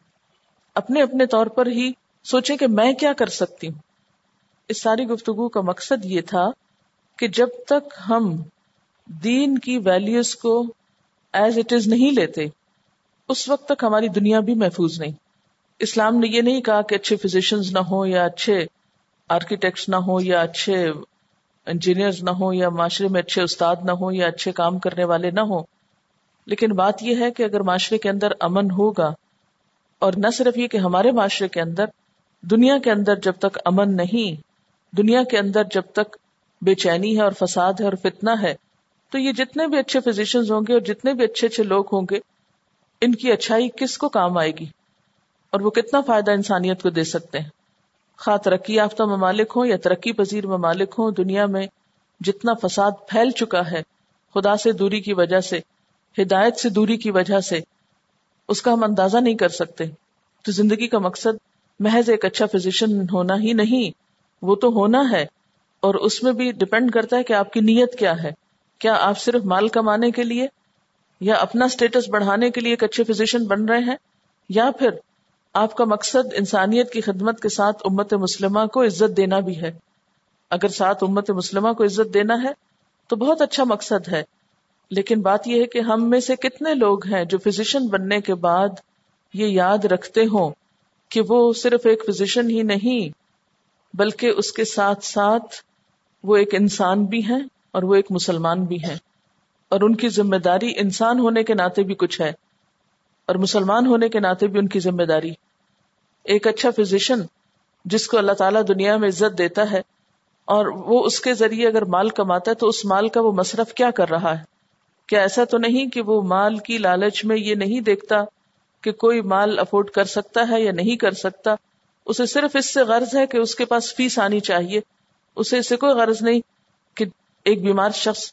[0.74, 1.92] اپنے اپنے طور پر ہی
[2.24, 3.80] سوچیں کہ میں کیا کر سکتی ہوں۔
[4.68, 6.50] اس ساری گفتگو کا مقصد یہ تھا
[7.18, 8.42] کہ جب تک ہم
[9.06, 10.74] دین کی ویلیوز کو
[11.34, 12.46] ایز اٹ از نہیں لیتے،
[13.30, 15.12] اس وقت تک ہماری دنیا بھی محفوظ نہیں۔
[15.80, 18.66] اسلام نے یہ نہیں کہا کہ اچھے فزیشنز نہ ہو یا اچھے
[19.30, 20.92] آرکیٹیکٹس نہ ہو یا اچھے
[21.66, 25.32] انجینئرز نہ ہو یا معاشرے میں اچھے استاد نہ ہو یا اچھے کام کرنے والے
[25.32, 25.73] نہ ہو
[26.48, 29.14] لیکن بات یہ ہے کہ اگر معاشرے کے اندر امن ہوگا
[30.00, 31.86] اور نہ صرف یہ کہ ہمارے معاشرے کے اندر،
[32.42, 34.42] دنیا کے اندر جب تک امن نہیں،
[34.98, 36.18] دنیا کے اندر جب تک
[36.62, 38.54] بے چینی ہے اور فساد ہے اور فتنا ہے،
[39.12, 42.08] تو یہ جتنے بھی اچھے فزیشنز ہوں گے اور جتنے بھی اچھے اچھے لوگ ہوں
[42.12, 42.20] گے،
[43.02, 44.66] ان کی اچھائی کس کو کام آئے گی؟
[45.54, 47.50] اور وہ کتنا فائدہ انسانیت کو دے سکتے ہیں؟
[48.18, 51.68] خواہ ترقی یافتہ ممالک ہوں یا ترقی پذیر ممالک ہوں، دنیا میں
[52.22, 53.82] جتنا فساد پھیل چکا ہے،
[54.36, 55.60] خدا سے دوری کی وجہ سے
[56.22, 57.60] ہدایت سے دوری کی وجہ سے
[58.48, 59.84] اس کا ہم اندازہ نہیں کر سکتے۔
[60.42, 61.38] تو زندگی کا مقصد
[61.80, 63.98] محض ایک اچھا فزیشن ہونا ہی نہیں،
[64.42, 65.26] وہ تو ہونا ہے۔
[65.80, 68.32] اور اس میں بھی ڈپینڈ کرتا ہے کہ آپ کی نیت کیا ہے۔
[68.80, 70.48] کیا آپ صرف مال کمانے کے لیے
[71.20, 73.96] یا اپنا اسٹیٹس بڑھانے کے لیے ایک اچھے فزیشن بن رہے ہیں؟
[74.50, 74.90] یا پھر
[75.54, 79.72] آپ کا مقصد انسانیت کی خدمت کے ساتھ امت مسلمہ کو عزت دینا بھی ہے۔
[80.50, 82.50] اگر ساتھ امت مسلمہ کو عزت دینا ہے
[83.08, 84.24] تو بہت اچھا مقصد ہے۔
[84.96, 88.36] لیکن بات یہ ہے کہ ہم میں سے کتنے لوگ ہیں جو فزیشن بننے کے
[88.36, 88.80] بعد
[89.34, 90.52] یہ یاد رکھتے ہوں
[91.12, 93.10] کہ وہ صرف ایک فزیشن ہی نہیں،
[93.94, 95.56] بلکہ اس کے ساتھ ساتھ
[96.24, 97.42] وہ ایک انسان بھی ہیں
[97.72, 98.96] اور وہ ایک مسلمان بھی ہیں۔
[99.72, 102.32] اور ان کی ذمہ داری انسان ہونے کے ناطے بھی کچھ ہے،
[103.28, 105.32] اور مسلمان ہونے کے ناطے بھی ان کی ذمہ داری۔
[106.26, 107.22] ایک اچھا فزیشن
[107.86, 109.82] جس کو اللہ تعالیٰ دنیا میں عزت دیتا ہے
[110.48, 113.74] اور وہ اس کے ذریعے اگر مال کماتا ہے تو اس مال کا وہ مصرف
[113.74, 114.53] کیا کر رہا ہے؟
[115.08, 118.16] کیا ایسا تو نہیں کہ وہ مال کی لالچ میں یہ نہیں دیکھتا
[118.82, 121.56] کہ کوئی مال افورڈ کر سکتا ہے یا نہیں کر سکتا۔
[122.06, 124.80] اسے صرف اس سے غرض ہے کہ اس کے پاس فیس آنی چاہیے۔
[125.36, 126.42] اسے اس سے کوئی غرض نہیں
[126.96, 127.06] کہ
[127.46, 128.32] ایک بیمار شخص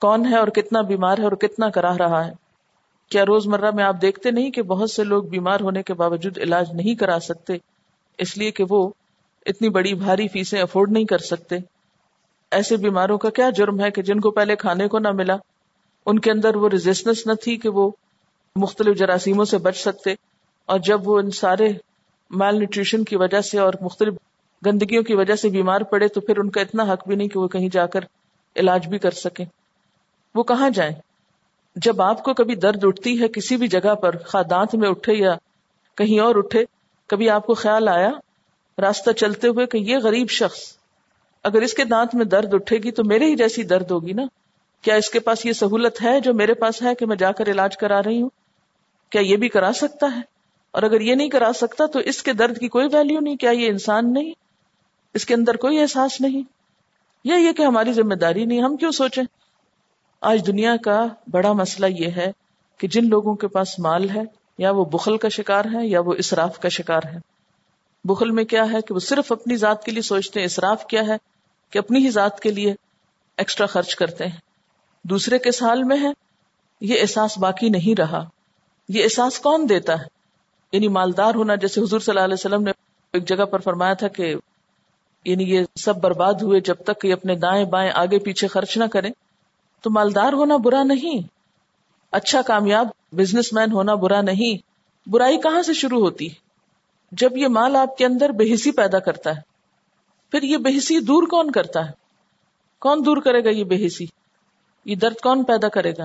[0.00, 2.32] کون ہے اور کتنا بیمار ہے اور کتنا کراہ رہا ہے۔
[3.08, 6.38] کیا روز مرہ میں آپ دیکھتے نہیں کہ بہت سے لوگ بیمار ہونے کے باوجود
[6.38, 7.52] علاج نہیں کرا سکتے،
[8.18, 8.90] اس لیے کہ وہ
[9.46, 11.56] اتنی بڑی بھاری فیسیں افورڈ نہیں کر سکتے۔
[12.50, 15.36] ایسے بیماروں کا کیا جرم ہے کہ جن کو پہلے کھانے کو نہ ملا
[16.10, 17.90] ان کے اندر وہ ریزسٹنس نہ تھی کہ وہ
[18.56, 20.14] مختلف جراثیموں سے بچ سکتے
[20.66, 21.68] اور جب وہ ان سارے
[22.30, 24.14] مال نیوٹریشن کی وجہ سے اور مختلف
[24.66, 27.38] گندگیوں کی وجہ سے بیمار پڑے تو پھر ان کا اتنا حق بھی نہیں کہ
[27.38, 28.00] وہ کہیں جا کر
[28.56, 29.44] علاج بھی کر سکیں۔
[30.34, 30.94] وہ کہاں جائیں؟
[31.76, 34.16] جب آپ کو کبھی درد اٹھتی ہے کسی بھی جگہ پر
[34.50, 35.34] دانت میں اٹھے یا
[35.94, 36.64] کہیں اور اٹھے،
[37.06, 38.10] کبھی آپ کو خیال آیا
[38.78, 40.58] راستہ چلتے ہوئے کہ یہ غریب شخص
[41.44, 44.22] اگر اس کے دانت میں درد اٹھے گی تو میرے ہی جیسی درد ہوگی نا؟
[44.82, 47.50] کیا اس کے پاس یہ سہولت ہے جو میرے پاس ہے کہ میں جا کر
[47.50, 48.30] علاج کرا رہی ہوں؟
[49.10, 50.20] کیا یہ بھی کرا سکتا ہے؟
[50.70, 53.50] اور اگر یہ نہیں کرا سکتا تو اس کے درد کی کوئی ویلیو نہیں، کیا
[53.50, 54.32] یہ انسان نہیں؟
[55.14, 56.42] اس کے اندر کوئی احساس نہیں۔
[57.24, 59.24] یا یہ کہ ہماری ذمہ داری نہیں، ہم کیوں سوچیں؟
[60.20, 62.32] آج دنیا کا بڑا مسئلہ یہ ہے
[62.78, 64.22] کہ جن لوگوں کے پاس مال ہے،
[64.58, 67.18] یا وہ بخل کا شکار ہے یا وہ اسراف کا شکار ہے
[68.04, 71.06] بخل میں کیا ہے کہ وہ صرف اپنی ذات کے لیے سوچتے ہیں، اسراف کیا
[71.06, 71.16] ہے؟
[71.70, 72.74] کہ اپنی ہی ذات کے لیے
[73.36, 74.49] ایکسٹرا خرچ کرتے ہیں۔
[75.02, 76.12] دوسرے کے سال میں ہے؟
[76.80, 78.24] یہ احساس باقی نہیں رہا۔
[78.88, 80.04] یہ احساس کون دیتا ہے؟
[80.72, 82.70] یعنی مالدار ہونا، جیسے حضور صلی اللہ علیہ وسلم نے
[83.12, 84.34] ایک جگہ پر فرمایا تھا کہ
[85.24, 88.84] یعنی یہ سب برباد ہوئے جب تک کہ اپنے دائیں بائیں آگے پیچھے خرچ نہ
[88.84, 89.10] کریں۔
[89.80, 91.26] تو مالدار ہونا برا نہیں۔
[92.10, 94.70] اچھا کامیاب بزنس مین ہونا برا نہیں۔
[95.10, 96.28] برائی کہاں سے شروع ہوتی؟
[97.12, 99.40] جب یہ مال آپ کے اندر بےحسی پیدا کرتا ہے۔
[100.30, 101.92] پھر یہ بےحسی دور کون کرتا ہے؟
[102.78, 104.06] کون دور کرے گا یہ بےحسی
[104.84, 106.04] یہ درد کون پیدا کرے گا؟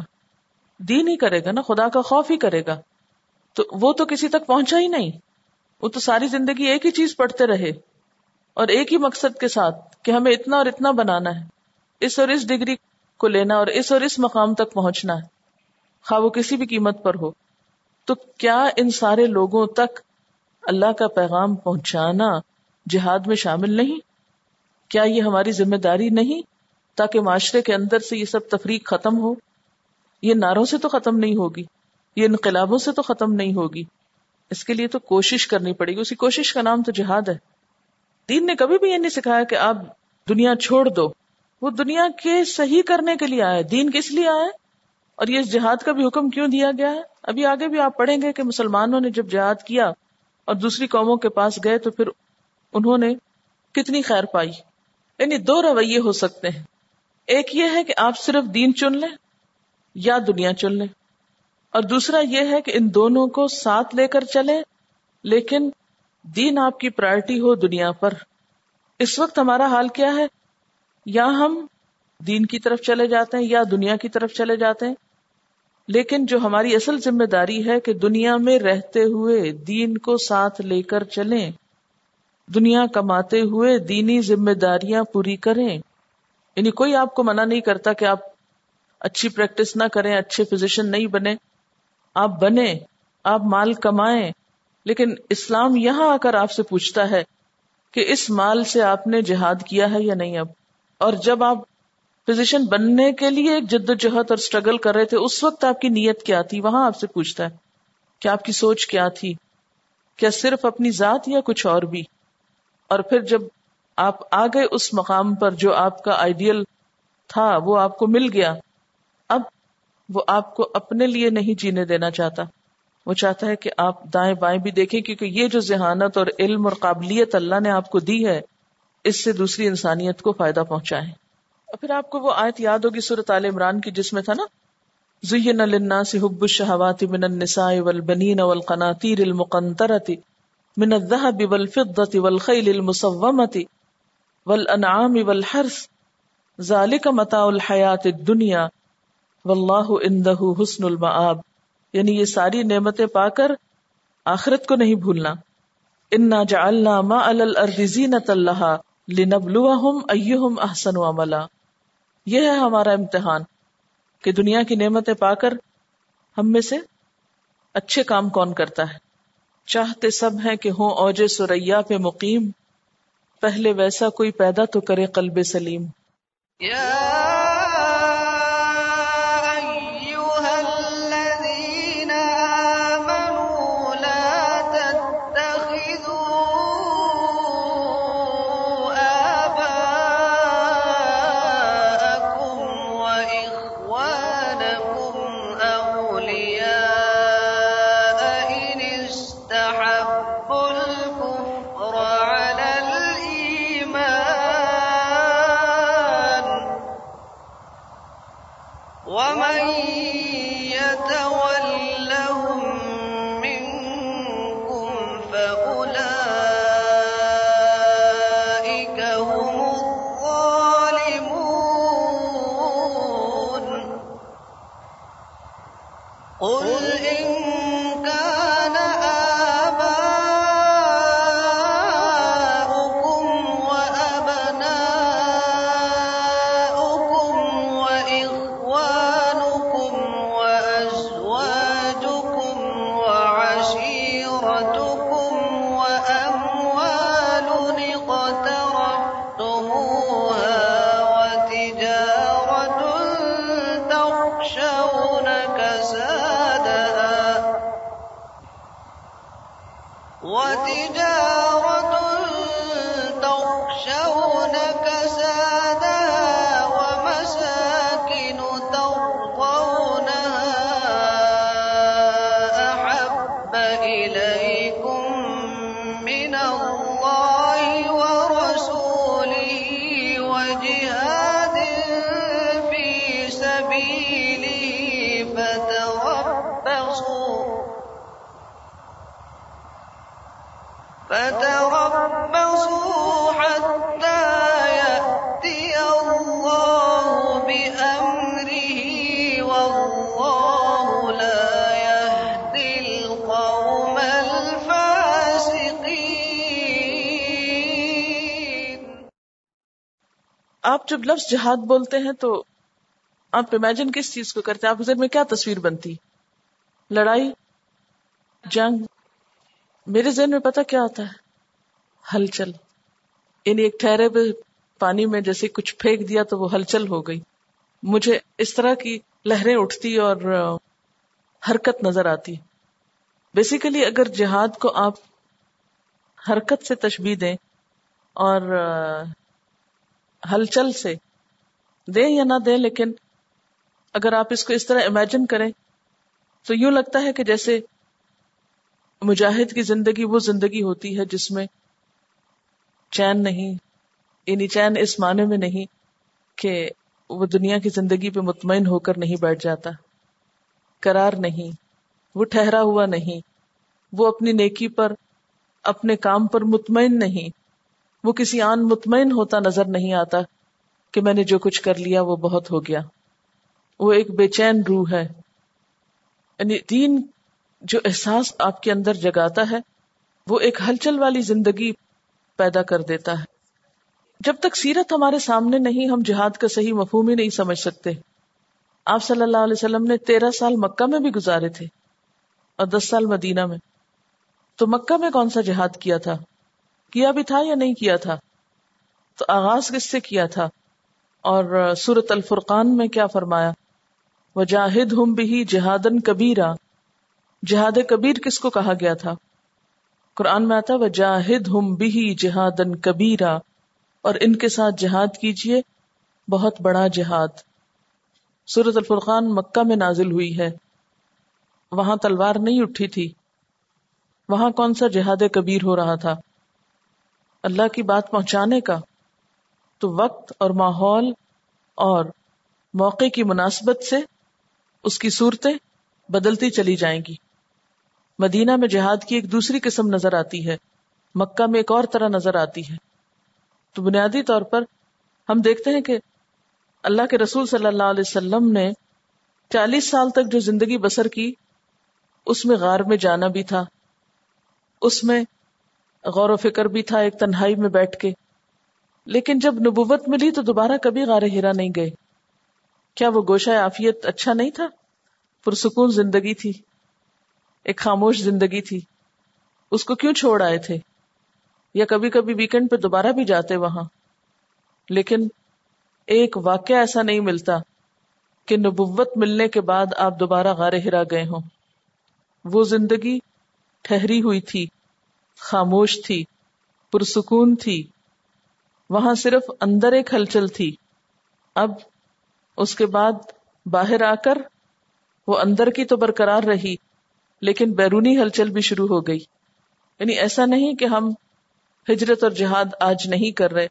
[0.80, 2.82] دین ہی کرے گا نا، خدا کا خوف ہی کرے گا۔
[3.54, 5.12] تو وہ تو کسی تک پہنچا ہی نہیں۔
[5.82, 7.70] وہ تو ساری زندگی ایک ہی چیز پڑھتے رہے۔
[8.54, 11.46] اور ایک ہی مقصد کے ساتھ کہ ہمیں اتنا اور اتنا بنانا ہے۔
[12.00, 12.76] اس اور اس ڈگری
[13.18, 15.28] کو لینا اور اس اور اس مقام تک پہنچنا ہے۔
[16.08, 17.32] خواہ وہ کسی بھی قیمت پر ہو۔
[18.06, 20.00] تو کیا ان سارے لوگوں تک
[20.62, 22.30] اللہ کا پیغام پہنچانا
[22.90, 24.00] جہاد میں شامل نہیں؟
[24.90, 26.55] کیا یہ ہماری ذمہ داری نہیں؟
[26.96, 29.34] تاکہ معاشرے کے اندر سے یہ سب تفریق ختم ہو۔
[30.22, 31.64] یہ نعروں سے تو ختم نہیں ہوگی،
[32.16, 33.84] یہ انقلابوں سے تو ختم نہیں ہوگی۔
[34.50, 37.38] اس کے لیے تو کوشش کرنی پڑے گی۔ اسی کوشش کا نام تو جہاد ہے۔
[38.30, 39.76] دین نے کبھی بھی یہ نہیں سکھایا کہ آپ
[40.30, 41.08] دنیا چھوڑ دو۔
[41.62, 44.50] وہ دنیا کے صحیح کرنے کے لیے آئے دین کس لیے آئے
[45.16, 48.18] اور یہ جہاد کا بھی حکم کیوں دیا گیا ہے؟ ابھی آگے بھی آپ پڑھیں
[48.22, 49.90] گے کہ مسلمانوں نے جب جہاد کیا
[50.46, 52.08] اور دوسری قوموں کے پاس گئے تو پھر
[52.74, 53.14] انہوں نے
[53.72, 54.52] کتنی خیر پائی۔
[55.20, 56.64] یعنی دو رویے ہو سکتے ہیں۔
[57.28, 59.16] ایک یہ ہے کہ آپ صرف دین چن لیں
[59.96, 60.88] یا دنیا چن لیں۔
[61.72, 64.62] اور دوسرا یہ ہے کہ ان دونوں کو ساتھ لے کر چلے
[65.24, 65.70] لیکن
[66.24, 68.14] دین آپ کی پرائرٹی ہو دنیا پر۔
[69.00, 70.26] اس وقت ہمارا حال کیا ہے؟
[71.06, 71.66] یا ہم
[72.28, 74.96] دین کی طرف چلے جاتے ہیں یا دنیا کی طرف چلے جاتے ہیں۔
[75.88, 80.62] لیکن جو ہماری اصل ذمہ داری ہے کہ دنیا میں رہتے ہوئے دین کو ساتھ
[80.62, 81.52] لے کر چلیں،
[82.48, 85.80] دنیا کماتے ہوئے دینی ذمہ داریاں پوری کریں۔
[86.56, 88.20] یعنی کوئی آپ کو منع نہیں کرتا کہ آپ
[89.00, 91.36] اچھی پریکٹس نہ کریں، اچھے فزیشن نہیں بنے
[92.14, 92.76] آپ بنے
[93.24, 94.32] آپ مال کمائیں۔
[94.86, 97.24] لیکن اسلام یہاں آ کر آپ سے پوچھتا ہے
[97.92, 100.48] کہ اس مال سے آپ نے جہاد کیا ہے یا نہیں اب؟
[100.98, 101.58] اور جب آپ
[102.28, 105.64] فزیشن بننے کے لیے ایک جد و جہد اور اسٹرگل کر رہے تھے، اس وقت
[105.64, 107.56] آپ کی نیت کیا تھی؟ وہاں آپ سے پوچھتا ہے
[108.20, 109.34] کہ آپ کی سوچ کیا تھی؟
[110.18, 112.04] کیا صرف اپنی ذات یا کچھ اور بھی؟
[112.88, 113.42] اور پھر جب
[113.96, 116.64] آپ آ گئے اس مقام پر جو آپ کا آئیڈیل
[117.28, 118.54] تھا، وہ آپ کو مل گیا۔
[119.30, 119.42] اب
[120.10, 122.44] وہ آپ کو اپنے لیے نہیں جینے دینا چاہتا۔
[123.06, 126.68] وہ چاہتا ہے کہ آپ دائیں بائیں بھی دیکھیں، کیونکہ یہ جو ذہانت اور علم
[126.68, 128.42] اور قابلیت اللہ نے آپ کو دی ہے،
[129.04, 131.06] اس سے دوسری انسانیت کو فائدہ پہنچائے۔
[131.66, 134.34] اور پھر آپ کو وہ آیت یاد ہوگی صورت عال عمران کی، جس میں تھا
[134.34, 134.44] نا،
[135.24, 140.12] زین للناس حب الشہوات من النساء والبنین والقناطیر المقنطرۃ
[140.78, 143.62] من الذهب والفضة والخيل المصومة
[144.46, 145.88] والانعام والحرث،
[146.62, 148.68] ذلك متاع الحیات الدنیا،
[149.46, 151.38] واللہ عنده حسن المآب۔
[151.94, 153.52] یعنی یہ ساری نعمتیں پا کر
[154.26, 155.34] آخرت کو نہیں بھولنا۔
[156.12, 158.76] انا جعلنا ما علی الارض زینۃ لها
[159.08, 161.46] لنبلوہم ایہم احسن عملا۔
[162.26, 163.42] یہ ہے ہمارا امتحان
[164.22, 165.54] کہ دنیا کی نعمتیں پا کر
[166.38, 166.78] ہم میں سے
[167.74, 168.98] اچھے کام کون کرتا ہے۔
[169.68, 172.50] چاہتے سب ہیں کہ ہوں اوج سوریا پہ مقیم۔
[173.42, 175.86] پہلے ویسا کوئی پیدا تو کرے قلب سلیم۔
[310.86, 312.44] آپ جب لفظ جہاد بولتے ہیں تو
[313.32, 315.96] آپ امیجن کس چیز کو کرتے ہیں؟ آپ ذہن میں کیا تصویر بنتی؟
[316.92, 317.32] لڑائی،
[318.46, 318.86] جنگ؟
[319.88, 321.14] میرے ذہن میں پتا کیا آتا ہے؟
[322.14, 322.52] ہلچل۔
[323.46, 324.20] یعنی ایک ٹھہرے پہ
[324.80, 327.20] پانی میں جیسے کچھ پھینک دیا تو وہ ہلچل ہو گئی۔
[327.84, 330.16] مجھے اس طرح کی لہریں اٹھتی اور
[331.52, 332.36] حرکت نظر آتی۔
[333.34, 334.94] بیسیکلی اگر جہاد کو آپ
[336.30, 337.36] حرکت سے تشبیح دیں
[338.14, 338.42] اور
[340.34, 340.94] ہلچل سے
[341.88, 342.92] دیں یا نہ دیں لیکن
[343.94, 345.50] اگر آپ اس کو اس طرح امیجن کریں،
[346.46, 347.60] تو یوں لگتا ہے کہ جیسے
[349.02, 351.46] مجاہد کی زندگی وہ زندگی ہوتی ہے جس میں
[352.92, 353.54] چین نہیں
[354.28, 355.66] یعنی چین اس معنی میں نہیں
[356.38, 356.70] کہ
[357.10, 359.70] وہ دنیا کی زندگی پہ مطمئن ہو کر نہیں بیٹھ جاتا
[360.84, 361.52] کرار نہیں،
[362.16, 363.20] وہ ٹھہرا ہوا نہیں،
[363.94, 364.94] وہ اپنی نیکی پر،
[365.64, 367.30] اپنے کام پر مطمئن نہیں۔
[368.06, 370.18] وہ کسی آن مطمئن ہوتا نظر نہیں آتا
[370.92, 372.80] کہ میں نے جو کچھ کر لیا وہ بہت ہو گیا۔
[373.80, 375.08] وہ ایک بے چین روح ہے۔
[376.40, 377.02] یعنی دین
[377.62, 379.58] جو احساس آپ کے اندر جگاتا ہے،
[380.30, 381.72] وہ ایک ہلچل والی زندگی
[382.38, 383.24] پیدا کر دیتا ہے۔
[384.20, 387.90] جب تک سیرت ہمارے سامنے نہیں، ہم جہاد کا صحیح مفہوم ہی نہیں سمجھ سکتے۔
[388.86, 391.66] آپ صلی اللہ علیہ وسلم نے تیرہ سال مکہ میں بھی گزارے تھے
[392.56, 393.58] اور دس سال مدینہ میں۔
[394.56, 396.18] تو مکہ میں کون سا جہاد کیا تھا؟
[396.96, 398.18] کیا بھی تھا یا نہیں کیا تھا؟
[399.18, 400.50] تو آغاز کس سے کیا تھا؟
[401.22, 403.52] اور سورت الفرقان میں کیا فرمایا؟
[404.36, 406.54] وہ جاہد ہم بھی جہادن کبیرا
[407.46, 409.14] جہاد کبیر کس کو کہا گیا تھا؟
[410.16, 413.38] قرآن میں آتا وہ جاہد ہم بھی جہادن کبیرا
[414.02, 415.62] اور ان کے ساتھ جہاد کیجیے
[416.32, 417.28] بہت بڑا جہاد۔
[418.48, 420.50] سورت الفرقان مکہ میں نازل ہوئی ہے۔
[421.72, 423.12] وہاں تلوار نہیں اٹھی تھی۔
[424.30, 426.16] وہاں کون سا جہاد کبیر ہو رہا تھا؟
[427.46, 428.80] اللہ کی بات پہنچانے کا،
[429.78, 431.10] تو وقت اور ماحول
[431.76, 432.06] اور
[432.74, 433.96] موقع کی مناسبت سے
[434.84, 435.54] اس کی صورتیں
[436.10, 437.16] بدلتی چلی جائیں گی۔
[438.20, 440.58] مدینہ میں جہاد کی ایک دوسری قسم نظر آتی ہے۔
[441.16, 442.76] مکہ میں ایک اور طرح نظر آتی ہے۔
[443.74, 444.62] تو بنیادی طور پر
[445.30, 445.98] ہم دیکھتے ہیں کہ
[446.84, 448.72] اللہ کے رسول صلی اللہ علیہ وسلم نے
[449.50, 451.34] چالیس سال تک جو زندگی بسر کی،
[452.26, 453.64] اس میں غار میں جانا بھی تھا۔
[454.82, 455.24] اس میں
[456.06, 458.12] غور و فکر بھی تھا ایک تنہائی میں بیٹھ کے۔
[459.06, 461.90] لیکن جب نبوت ملی تو دوبارہ کبھی غار ہیرا نہیں گئے۔
[462.96, 464.68] کیا وہ گوشہ آفیت اچھا نہیں تھا؟
[465.46, 466.52] پرسکون زندگی تھی۔
[467.64, 468.80] ایک خاموش زندگی تھی۔
[469.72, 470.78] اس کو کیوں چھوڑ آئے تھے؟
[471.74, 473.84] یا کبھی کبھی ویکینڈ پہ دوبارہ بھی جاتے وہاں۔
[474.90, 475.28] لیکن
[476.08, 477.54] ایک واقعہ ایسا نہیں ملتا
[478.46, 481.40] کہ نبوت ملنے کے بعد آپ دوبارہ غار ہرا گئے ہوں۔
[482.46, 483.20] وہ زندگی
[483.82, 484.66] ٹھہری ہوئی تھی۔
[485.40, 486.24] خاموش تھی،
[486.92, 487.88] پرسکون تھی،
[488.90, 490.76] وہاں صرف اندر ایک ہلچل تھی۔
[491.56, 491.72] اب
[492.58, 493.12] اس کے بعد
[493.66, 494.38] باہر آ کر
[495.28, 496.76] وہ اندر کی تو برقرار رہی،
[497.42, 499.20] لیکن بیرونی ہلچل بھی شروع ہو گئی۔
[500.00, 501.12] یعنی ایسا نہیں کہ ہم
[501.90, 503.68] ہجرت اور جہاد آج نہیں کر رہے،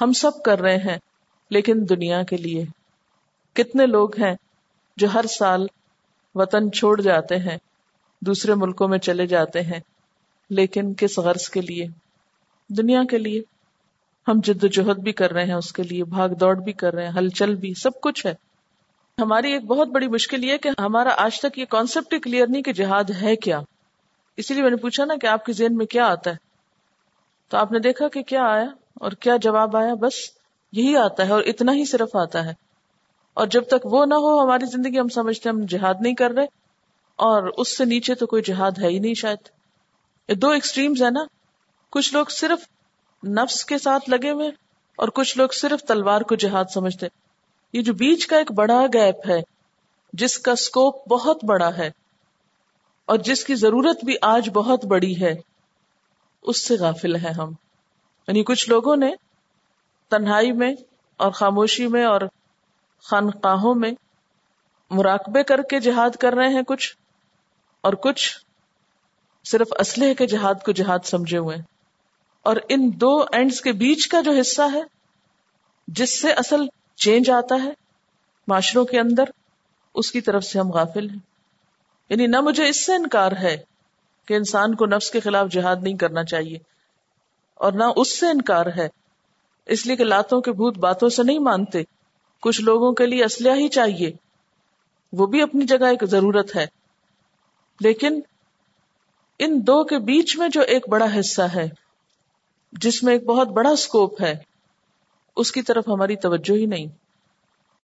[0.00, 0.98] ہم سب کر رہے ہیں،
[1.50, 2.64] لیکن دنیا کے لیے۔
[3.52, 4.36] کتنے لوگ ہیں
[4.96, 5.66] جو ہر سال
[6.34, 7.58] وطن چھوڑ جاتے ہیں،
[8.20, 9.80] دوسرے ملکوں میں چلے جاتے ہیں۔
[10.50, 11.86] لیکن کس غرض کے لیے؟
[12.68, 13.42] دنیا کے لیے۔
[14.28, 16.94] ہم جد و جہد بھی کر رہے ہیں اس کے لیے، بھاگ دوڑ بھی کر
[16.94, 18.34] رہے ہیں ہلچل بھی، سب کچھ ہے۔
[19.18, 22.72] ہماری ایک بہت بڑی مشکل یہ کہ ہمارا آج تک یہ کانسیپٹ کلیئر نہیں کہ
[22.72, 23.60] جہاد ہے کیا۔
[24.36, 26.36] اسی لیے میں نے پوچھا نا کہ آپ کے ذہن میں کیا آتا ہے؟
[27.48, 30.12] تو آپ نے دیکھا کہ کیا آیا اور کیا جواب آیا؟ بس
[30.72, 32.52] یہی آتا ہے اور اتنا ہی صرف آتا ہے۔
[33.34, 36.30] اور جب تک وہ نہ ہو، ہماری زندگی ہم سمجھتے ہیں ہم جہاد نہیں کر
[36.30, 36.44] رہے
[37.16, 39.59] اور اس سے نیچے تو کوئی جہاد ہے ہی نہیں شاید۔
[40.28, 41.20] دو ایکسٹریمز ہیں نا۔
[41.90, 42.68] کچھ لوگ صرف
[43.26, 44.48] نفس کے ساتھ لگے ہوئے
[44.96, 47.06] اور کچھ لوگ صرف تلوار کو جہاد سمجھتے۔
[47.72, 49.40] یہ جو بیچ کا ایک بڑا گیپ ہے،
[50.12, 51.90] جس کا اسکوپ بہت بڑا ہے
[53.06, 55.34] اور جس کی ضرورت بھی آج بہت بڑی ہے،
[56.42, 57.52] اس سے غافل ہے ہم۔
[58.28, 59.10] یعنی کچھ لوگوں نے
[60.08, 60.74] تنہائی میں
[61.16, 62.20] اور خاموشی میں اور
[63.02, 63.90] خانقاہوں میں
[64.90, 66.96] مراقبے کر کے جہاد کر رہے ہیں کچھ
[67.80, 68.38] اور کچھ
[69.44, 71.56] صرف اسلحے کے جہاد کو جہاد سمجھے ہوئے
[72.42, 74.82] اور ان دو اینڈز کے بیچ کا جو حصہ ہے،
[75.88, 76.60] جس سے اصل
[76.96, 77.70] چینج آتا ہے
[78.48, 79.24] معاشروں کے اندر،
[79.94, 81.18] اس کی طرف سے ہم غافل ہیں۔
[82.08, 83.56] یعنی نہ مجھے اس سے انکار ہے
[84.26, 86.58] کہ انسان کو نفس کے خلاف جہاد نہیں کرنا چاہیے،
[87.54, 88.88] اور نہ اس سے انکار ہے۔
[89.66, 91.82] اس لیے کہ لاتوں کے بھوت باتوں سے نہیں مانتے۔
[92.42, 94.12] کچھ لوگوں کے لیے اسلحہ ہی چاہیے۔
[95.12, 96.66] وہ بھی اپنی جگہ ایک ضرورت ہے۔
[97.80, 98.20] لیکن
[99.40, 101.68] ان دو کے بیچ میں جو ایک بڑا حصہ ہے،
[102.72, 104.34] جس میں ایک بہت بڑا اسکوپ ہے،
[105.36, 106.86] اس کی طرف ہماری توجہ ہی نہیں۔